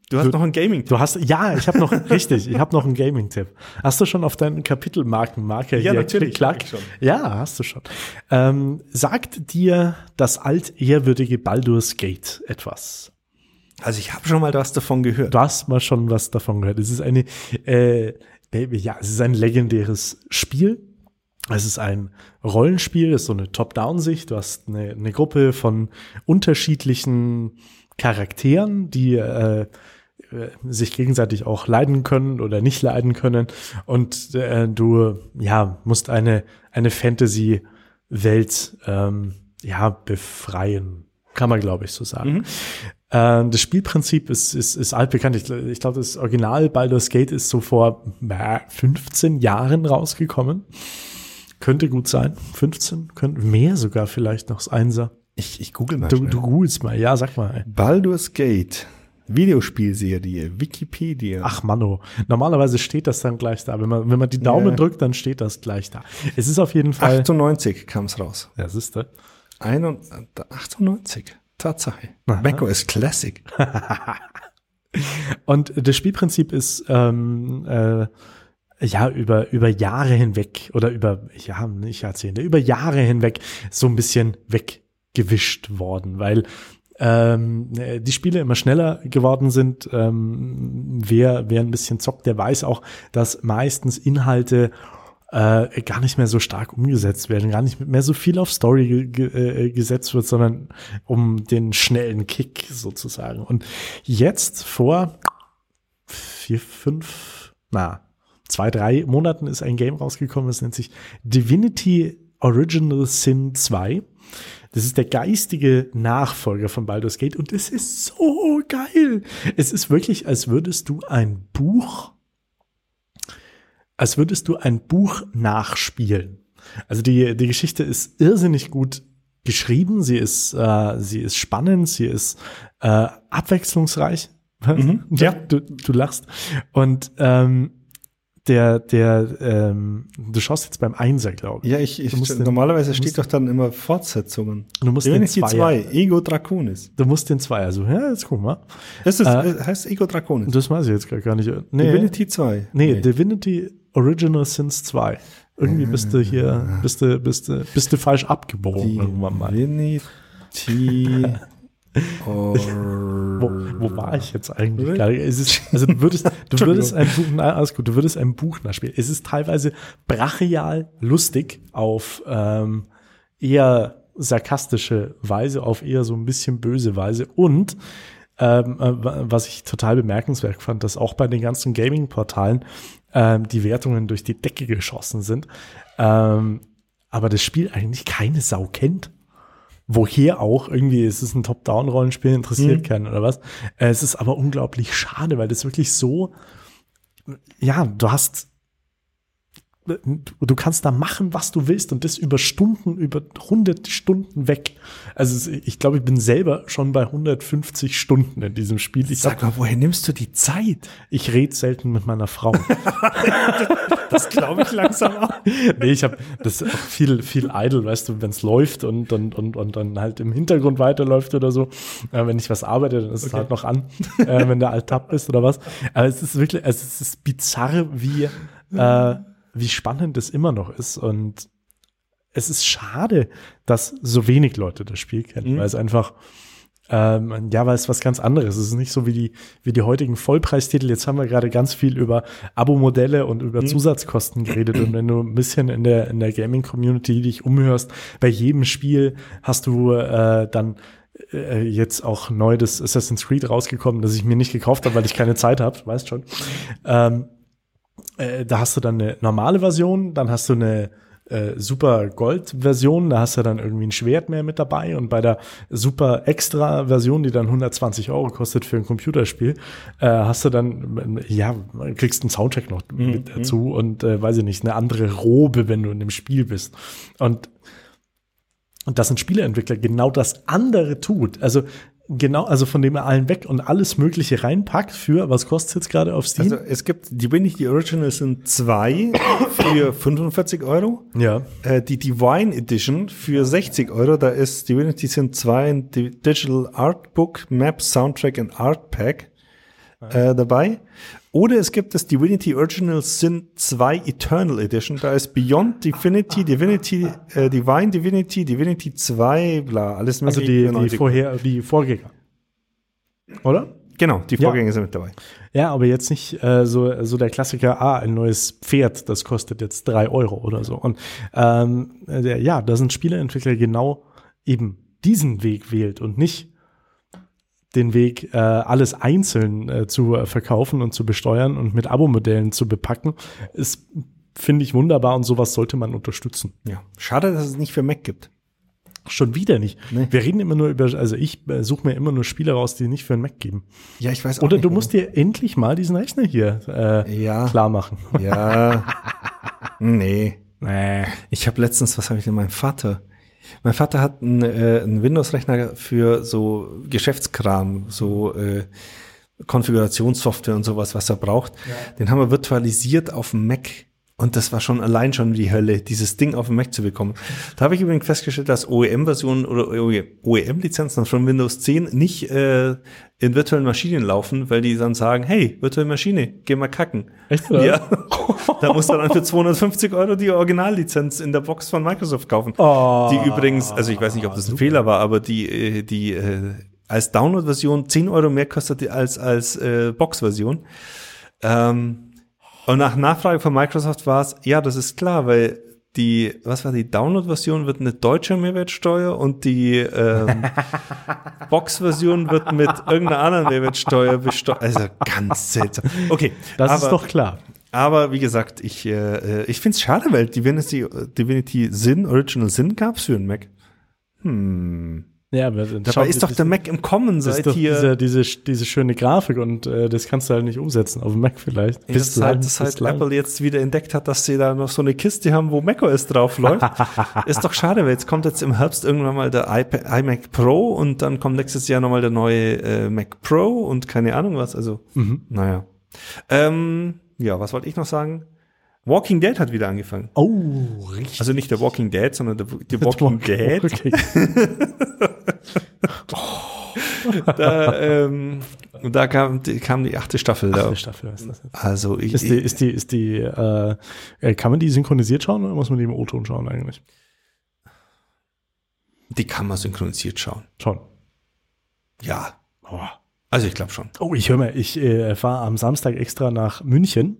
[0.10, 0.88] Du hast du, noch einen Gaming-Tipp.
[0.88, 3.47] Du hast, ja, ich habe noch, richtig, ich habe noch einen Gaming-Tipp.
[3.84, 6.80] Hast du schon auf deinen Kapitelmarkenmarker ja, hier natürlich, Klick, schon.
[7.01, 7.82] Ja, hast du schon.
[8.32, 13.12] Ähm, sagt dir das altehrwürdige Baldur's Gate etwas?
[13.82, 15.34] Also ich habe schon mal was davon gehört.
[15.34, 16.80] Du hast mal schon was davon gehört.
[16.80, 17.26] Es ist eine,
[17.66, 18.14] äh,
[18.53, 20.82] ja, es ist ein legendäres Spiel.
[21.49, 22.12] Es ist ein
[22.43, 24.32] Rollenspiel, es ist so eine Top-Down-Sicht.
[24.32, 25.89] Du hast eine, eine Gruppe von
[26.26, 27.58] unterschiedlichen
[27.97, 29.67] Charakteren, die äh,
[30.31, 33.47] äh, sich gegenseitig auch leiden können oder nicht leiden können.
[33.85, 37.61] Und äh, du ja musst eine eine Fantasy
[38.09, 41.05] Welt ähm, ja befreien.
[41.33, 42.33] Kann man glaube ich so sagen.
[42.33, 42.43] Mhm.
[43.09, 45.35] äh, das Spielprinzip ist ist, ist altbekannt.
[45.35, 50.65] Ich, ich glaube das Original Baldur's Gate ist so vor äh, 15 Jahren rausgekommen.
[51.59, 52.35] Könnte gut sein.
[52.53, 56.83] 15 könnte mehr sogar vielleicht noch das Einser ich, ich google mal du, du googelst
[56.83, 58.88] mal ja sag mal Baldur's Gate
[59.29, 61.41] Videospielserie, Wikipedia.
[61.43, 63.79] Ach Mano, normalerweise steht das dann gleich da.
[63.79, 64.75] Wenn man, wenn man die Daumen ja.
[64.75, 66.03] drückt, dann steht das gleich da.
[66.35, 67.19] Es ist auf jeden Fall.
[67.19, 68.49] 98 kam es raus.
[68.57, 69.05] Ja, siehst du.
[70.49, 71.35] 98.
[71.57, 72.09] Tatsache.
[72.27, 72.67] Aha.
[72.67, 73.43] ist Classic.
[75.45, 78.07] Und das Spielprinzip ist ähm, äh,
[78.85, 83.39] ja über über Jahre hinweg oder über ja nicht Jahrzehnte über Jahre hinweg
[83.71, 84.38] so ein bisschen
[85.18, 86.43] weggewischt worden, weil
[86.99, 89.89] ähm, die Spiele immer schneller geworden sind.
[89.91, 94.72] Ähm, wer, wer ein bisschen zockt, der weiß auch, dass meistens Inhalte
[95.32, 99.07] äh, gar nicht mehr so stark umgesetzt werden, gar nicht mehr so viel auf Story
[99.07, 100.70] ge äh, gesetzt wird, sondern
[101.05, 103.43] um den schnellen Kick sozusagen.
[103.43, 103.65] Und
[104.03, 105.20] jetzt vor
[106.05, 108.01] vier, fünf, na,
[108.47, 110.89] zwei, drei Monaten ist ein Game rausgekommen, das nennt sich
[111.24, 114.01] Divinity Original Sin 2.
[114.78, 119.23] Das ist der geistige Nachfolger von Baldur's Gate und es ist so geil.
[119.55, 122.11] Es ist wirklich, als würdest du ein Buch,
[123.97, 126.45] als würdest du ein Buch nachspielen.
[126.88, 129.01] Also die, die Geschichte ist irrsinnig gut
[129.43, 132.38] geschrieben, sie ist, äh, sie ist spannend, sie ist
[132.80, 134.30] äh, abwechslungsreich.
[134.63, 135.32] Mhm, ja.
[135.32, 136.28] du, du lachst.
[136.71, 137.71] Und ähm,
[138.47, 141.71] der, der, ähm, du schaust jetzt beim Einser, glaube ich.
[141.71, 144.65] Ja, ich, ich den- normalerweise steht doch dann immer Fortsetzungen.
[144.81, 145.51] Du musst den Divinity Zweier.
[145.83, 146.91] 2, Ego Draconis.
[146.95, 148.57] Du musst den Zweier, also, ja, jetzt guck mal.
[149.03, 150.51] Das ist, Äh, heißt Ego Draconis.
[150.53, 151.51] Das weiß ich jetzt gar nicht.
[151.71, 152.67] Nee, Divinity 2.
[152.73, 155.17] nee, Divinity Original Sins 2.
[155.59, 159.51] Irgendwie bist du hier, bist du, bist du, bist du falsch abgebogen irgendwann mal.
[159.51, 160.01] Divinity.
[163.39, 164.95] Wo, wo war ich jetzt eigentlich?
[164.95, 165.15] Gerade?
[165.15, 168.59] Ist, also du würdest, du würdest ein Buch, nein, alles gut, du würdest ein Buch
[168.63, 168.95] nachspielen.
[168.97, 169.73] Es ist teilweise
[170.07, 172.87] brachial lustig auf ähm,
[173.39, 177.77] eher sarkastische Weise, auf eher so ein bisschen böse Weise und
[178.39, 182.65] ähm, äh, wa- was ich total bemerkenswert fand, dass auch bei den ganzen Gaming-Portalen
[183.13, 185.47] ähm, die Wertungen durch die Decke geschossen sind,
[185.99, 186.61] ähm,
[187.09, 189.11] aber das Spiel eigentlich keine Sau kennt.
[189.88, 193.38] Woher auch, irgendwie, es ist ein Top-Down-Rollenspiel, interessiert keinen oder was.
[193.77, 196.33] Äh, Es ist aber unglaublich schade, weil das wirklich so,
[197.59, 198.49] ja, du hast,
[199.88, 204.75] du kannst da machen, was du willst und das über Stunden, über hundert Stunden weg.
[205.15, 209.09] Also ich glaube, ich bin selber schon bei 150 Stunden in diesem Spiel.
[209.11, 210.89] Ich, Sag mal, woher nimmst du die Zeit?
[211.09, 212.53] ich rede selten mit meiner Frau.
[214.09, 215.29] Das glaube ich langsam auch.
[215.45, 219.35] nee, ich habe das auch viel, viel idle, weißt du, wenn es läuft und, und,
[219.35, 221.63] und, und dann halt im Hintergrund weiterläuft oder so.
[222.13, 223.83] Äh, wenn ich was arbeite, dann ist es halt noch an,
[224.19, 225.59] äh, wenn der Alt-Tab ist oder was.
[225.93, 228.29] Aber es ist wirklich, also es ist bizarr, wie,
[228.73, 229.15] äh,
[229.60, 230.97] wie spannend es immer noch ist.
[230.97, 231.49] Und
[232.34, 233.30] es ist schade,
[233.66, 236.14] dass so wenig Leute das Spiel kennen, weil es einfach,
[236.89, 238.62] ähm, ja, weil es was ganz anderes ist.
[238.62, 239.32] Es ist nicht so wie die,
[239.64, 240.88] wie die heutigen Vollpreistitel.
[240.88, 242.24] Jetzt haben wir gerade ganz viel über
[242.55, 244.78] Abo-Modelle und über Zusatzkosten geredet.
[244.78, 249.16] Und wenn du ein bisschen in der, in der Gaming-Community dich umhörst, bei jedem Spiel
[249.41, 250.76] hast du äh, dann
[251.34, 255.05] äh, jetzt auch neu das Assassin's Creed rausgekommen, das ich mir nicht gekauft habe, weil
[255.05, 256.24] ich keine Zeit habe, weißt schon.
[256.86, 257.26] Ähm,
[258.17, 260.89] äh, da hast du dann eine normale Version, dann hast du eine
[261.29, 265.09] äh, Super Gold Version, da hast du dann irgendwie ein Schwert mehr mit dabei und
[265.09, 265.39] bei der
[265.69, 269.55] Super Extra Version, die dann 120 Euro kostet für ein Computerspiel,
[269.99, 271.55] äh, hast du dann, ja,
[271.95, 275.83] kriegst einen Soundtrack noch mit dazu und äh, weiß ich nicht, eine andere Robe, wenn
[275.83, 276.73] du in dem Spiel bist.
[277.19, 277.49] Und
[278.85, 281.43] und dass ein Spieleentwickler genau das andere tut.
[281.43, 281.63] Also
[282.10, 285.89] genau, also von dem er allen weg und alles Mögliche reinpackt für, was kostet jetzt
[285.89, 286.51] gerade auf Steam?
[286.51, 289.12] Also es gibt, die bin ich, die Originals sind zwei
[289.51, 291.03] für 45 Euro.
[291.16, 291.41] ja.
[291.64, 296.70] Äh, die Divine Edition für 60 Euro, da ist Divinity sind zwei ein Di- Digital
[296.74, 299.32] Artbook, Map, Soundtrack und Art Pack
[299.99, 300.80] äh, dabei.
[301.38, 307.07] Oder es gibt das Divinity Original Sin 2 Eternal Edition, da ist Beyond Divinity, Divinity,
[307.35, 310.97] äh, Divine Divinity, Divinity 2, bla, alles Also mögliche die, die, 90.
[310.97, 312.09] vorher, die Vorgänger.
[313.43, 313.67] Oder?
[313.99, 314.41] Genau, die Ja.
[314.41, 315.11] Vorgänge sind mit dabei.
[315.53, 319.61] Ja, aber jetzt nicht äh, so, so der Klassiker, ah, ein neues Pferd, das kostet
[319.61, 320.73] jetzt drei Euro oder so.
[320.73, 320.97] Und
[321.35, 324.05] ähm, der, ja, da sind Spieleentwickler genau
[324.43, 326.51] eben diesen Weg wählt und nicht
[327.76, 332.51] den Weg, äh, alles einzeln äh, zu äh, verkaufen und zu besteuern und mit Abo-Modellen
[332.51, 333.13] zu bepacken,
[333.53, 333.88] ist,
[334.36, 336.53] finde ich, wunderbar und sowas sollte man unterstützen.
[336.68, 336.82] Ja.
[336.97, 338.32] Schade, dass es nicht für Mac gibt.
[339.09, 339.80] Schon wieder nicht.
[339.91, 340.07] Nee.
[340.09, 342.88] Wir reden immer nur über, also ich äh, suche mir immer nur Spiele raus, die
[342.89, 343.63] nicht für einen Mac geben.
[343.99, 344.76] Ja, ich weiß auch Oder nicht, du warum.
[344.76, 347.47] musst dir endlich mal diesen Rechner hier äh, Ja.
[347.47, 347.97] klar machen.
[348.20, 348.84] Ja.
[349.80, 350.39] nee.
[350.59, 351.05] Nee.
[351.30, 353.01] Ich habe letztens, was habe ich denn meinem Vater?
[353.63, 358.65] Mein Vater hat einen, äh, einen Windows-Rechner für so Geschäftskram, so äh,
[359.45, 361.53] Konfigurationssoftware und sowas, was er braucht.
[361.99, 363.69] Den haben wir virtualisiert auf dem Mac.
[364.20, 367.13] Und das war schon allein schon die Hölle, dieses Ding auf dem Mac zu bekommen.
[367.55, 372.78] Da habe ich übrigens festgestellt, dass OEM-Versionen oder OEM-Lizenzen von Windows 10 nicht äh,
[373.20, 377.11] in virtuellen Maschinen laufen, weil die dann sagen, hey, virtuelle Maschine, geh mal kacken.
[377.30, 377.63] Echt, oder?
[377.63, 377.89] Ja.
[378.61, 382.53] da musst du dann für 250 Euro die Originallizenz in der Box von Microsoft kaufen.
[382.57, 383.11] Oh.
[383.11, 386.13] Die übrigens, also ich weiß nicht, ob das ein Fehler war, aber die, äh, die
[386.13, 386.55] äh,
[386.88, 390.65] als Download-Version 10 Euro mehr kostet als als äh, Box-Version.
[391.43, 392.07] Ähm,
[392.68, 395.59] und nach Nachfrage von Microsoft war es, ja, das ist klar, weil
[395.95, 400.43] die, was war die Download-Version wird eine deutsche Mehrwertsteuer und die ähm,
[401.49, 404.61] Box-Version wird mit irgendeiner anderen Mehrwertsteuer besteuert.
[404.61, 405.89] Also ganz seltsam.
[406.09, 407.39] Okay, Das aber, ist doch klar.
[407.72, 410.86] aber wie gesagt, ich, äh, ich finde es schade, weil Divinity,
[411.18, 413.47] Divinity Sin, Original Sin gab's für einen Mac.
[414.22, 415.05] Hm.
[415.30, 417.73] Ja, aber Dabei ist doch der Mac im Kommen das seit doch hier.
[417.73, 421.19] diese, diese, diese schöne Grafik und äh, das kannst du halt nicht umsetzen auf dem
[421.19, 421.82] Mac vielleicht.
[421.89, 424.82] Ja, das halt, das halt Apple jetzt wieder entdeckt hat, dass sie da noch so
[424.82, 426.63] eine Kiste haben, wo macOS drauf läuft.
[427.25, 430.69] ist doch schade, weil jetzt kommt jetzt im Herbst irgendwann mal der iPad, iMac Pro
[430.75, 434.55] und dann kommt nächstes Jahr nochmal der neue äh, Mac Pro und keine Ahnung was.
[434.55, 435.23] Also, Mhm.
[435.28, 435.65] naja.
[436.30, 438.23] Ähm, ja, was wollte ich noch sagen?
[438.88, 440.09] Walking Dead hat wieder angefangen.
[440.13, 441.19] Oh, richtig.
[441.19, 443.63] Also nicht der Walking Dead, sondern der, der Walking Dead.
[443.63, 443.91] Okay.
[447.25, 448.41] Da, ähm,
[448.81, 450.51] und da kam, die, kam die achte Staffel.
[450.51, 450.65] Da.
[450.65, 451.55] Achte Staffel ist das jetzt.
[451.55, 453.75] Also ich, Ist die, ist die, ist die, äh,
[454.19, 456.81] äh, kann man die synchronisiert schauen oder muss man die im O-Ton schauen eigentlich?
[459.09, 460.43] die kann man synchronisiert schauen.
[460.61, 460.79] Schon.
[462.01, 462.33] Ja,
[462.69, 462.79] Oh,
[463.29, 463.89] also ich glaube schon.
[463.99, 467.17] oh ich höre mal, ich äh, fahre am Samstag extra nach München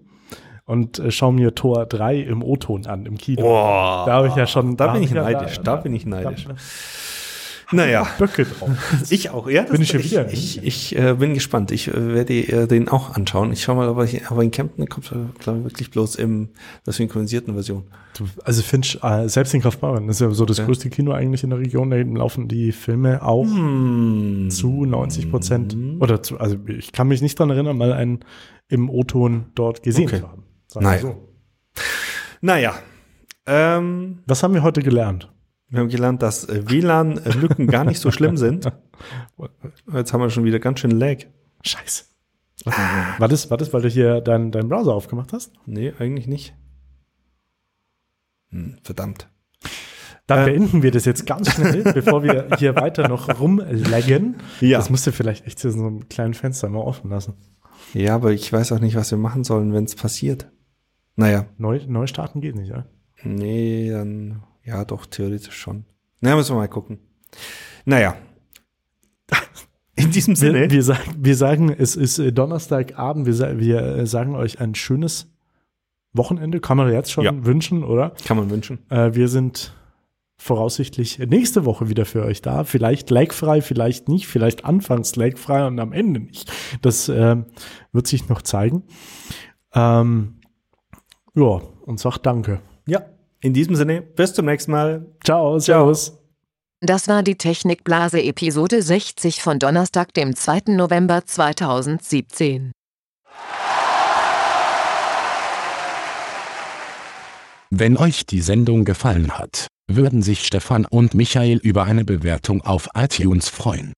[0.68, 3.42] und äh, schaue mir Tor 3 im O-Ton an, im Kino.
[3.42, 4.78] Boah, Da habe ich ja schon.
[4.78, 6.46] Da bin ich ja- neidisch, da bin ich neidisch.
[6.46, 6.54] Da,
[7.72, 8.70] Naja, Böcke drauf.
[9.10, 9.50] ich auch.
[9.50, 10.32] Ja, das Bin ich schon ich, wieder.
[10.32, 11.72] Ich, ich äh, bin gespannt.
[11.72, 13.52] Ich äh, werde äh, den auch anschauen.
[13.52, 15.10] Ich schau mal, aber, ich, aber in Kempten kommt,
[15.40, 16.50] glaube ich, wirklich bloß in
[16.86, 17.84] der synchronisierten Version.
[18.46, 20.66] Also Finch, äh, selbst in Kaufbeuren, das ist ja so das Ja.
[20.66, 24.48] größte Kino eigentlich in der Region, da laufen die Filme auch Hm.
[24.50, 25.76] zu 90 Prozent.
[26.00, 28.20] Oder zu, also ich kann mich nicht dran erinnern, mal einen
[28.70, 30.20] im O-Ton dort gesehen Okay.
[30.22, 30.44] zu haben.
[30.68, 31.02] Sagen Naja.
[31.02, 31.30] so.
[32.42, 32.76] Naja,
[33.46, 35.32] ähm, Was haben wir heute gelernt?
[35.70, 38.72] wir haben gelernt, dass äh, WLAN-Lücken gar nicht so schlimm sind.
[39.94, 41.18] Jetzt haben wir schon wieder ganz schön Lag.
[41.64, 42.06] Scheiße.
[42.66, 45.54] War das, war das, weil du hier deinen deinen Browser aufgemacht hast?
[45.66, 46.56] Nee, eigentlich nicht.
[48.50, 49.30] Hm, verdammt.
[50.26, 50.52] Dann Äh.
[50.52, 54.38] beenden wir das jetzt ganz schnell, bevor wir hier weiter noch rumlaggen.
[54.62, 54.78] Ja.
[54.78, 57.36] Das musst du vielleicht echt zu so einem kleinen Fenster mal offen lassen.
[57.94, 60.50] Ja, aber ich weiß auch nicht, was wir machen sollen, wenn es passiert.
[61.18, 62.86] Naja, Neu, neu starten geht nicht, ja?
[63.24, 65.84] nee, dann, ja, doch, theoretisch schon.
[66.22, 67.00] Na, müssen wir mal gucken.
[67.86, 68.16] Naja.
[69.96, 70.62] In diesem Sinne.
[70.62, 74.76] Wir, wir, sagen, wir sagen, es ist äh, Donnerstagabend, wir, wir äh, sagen euch ein
[74.76, 75.34] schönes
[76.14, 77.46] Wochenende, kann man jetzt schon Ja.
[77.46, 78.14] wünschen, oder?
[78.26, 78.80] kann man wünschen.
[78.90, 79.74] Äh, wir sind
[80.40, 82.64] voraussichtlich nächste Woche wieder für euch da.
[82.64, 86.52] Vielleicht lagfrei, vielleicht nicht, vielleicht anfangs lagfrei und am Ende nicht.
[86.84, 87.46] Das ähm,
[87.92, 88.84] wird sich noch zeigen.
[89.74, 90.36] Ähm,
[91.38, 92.62] ja, und sagt Danke.
[92.88, 93.06] Ja.
[93.40, 95.06] In diesem Sinne, bis zum nächsten Mal.
[95.24, 96.18] Ciao, servus.
[96.82, 100.74] Das war die Technikblase Episode 60 von Donnerstag, dem 2.
[100.76, 102.74] November 2017.
[107.70, 112.88] Wenn euch die Sendung gefallen hat, würden sich Stefan und Michael über eine Bewertung auf
[112.96, 113.92] iTunes freuen.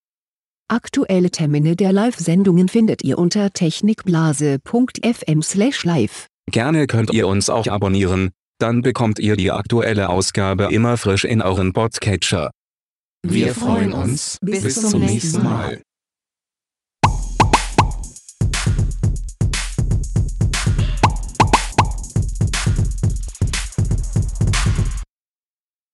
[0.68, 6.28] Aktuelle Termine der Live-Sendungen findet ihr unter technikblase.fm/live.
[6.52, 11.42] Gerne könnt ihr uns auch abonnieren, dann bekommt ihr die aktuelle Ausgabe immer frisch in
[11.42, 12.52] euren Podcatcher.
[13.24, 14.38] Wir freuen uns.
[14.42, 15.82] Bis zum nächsten Mal.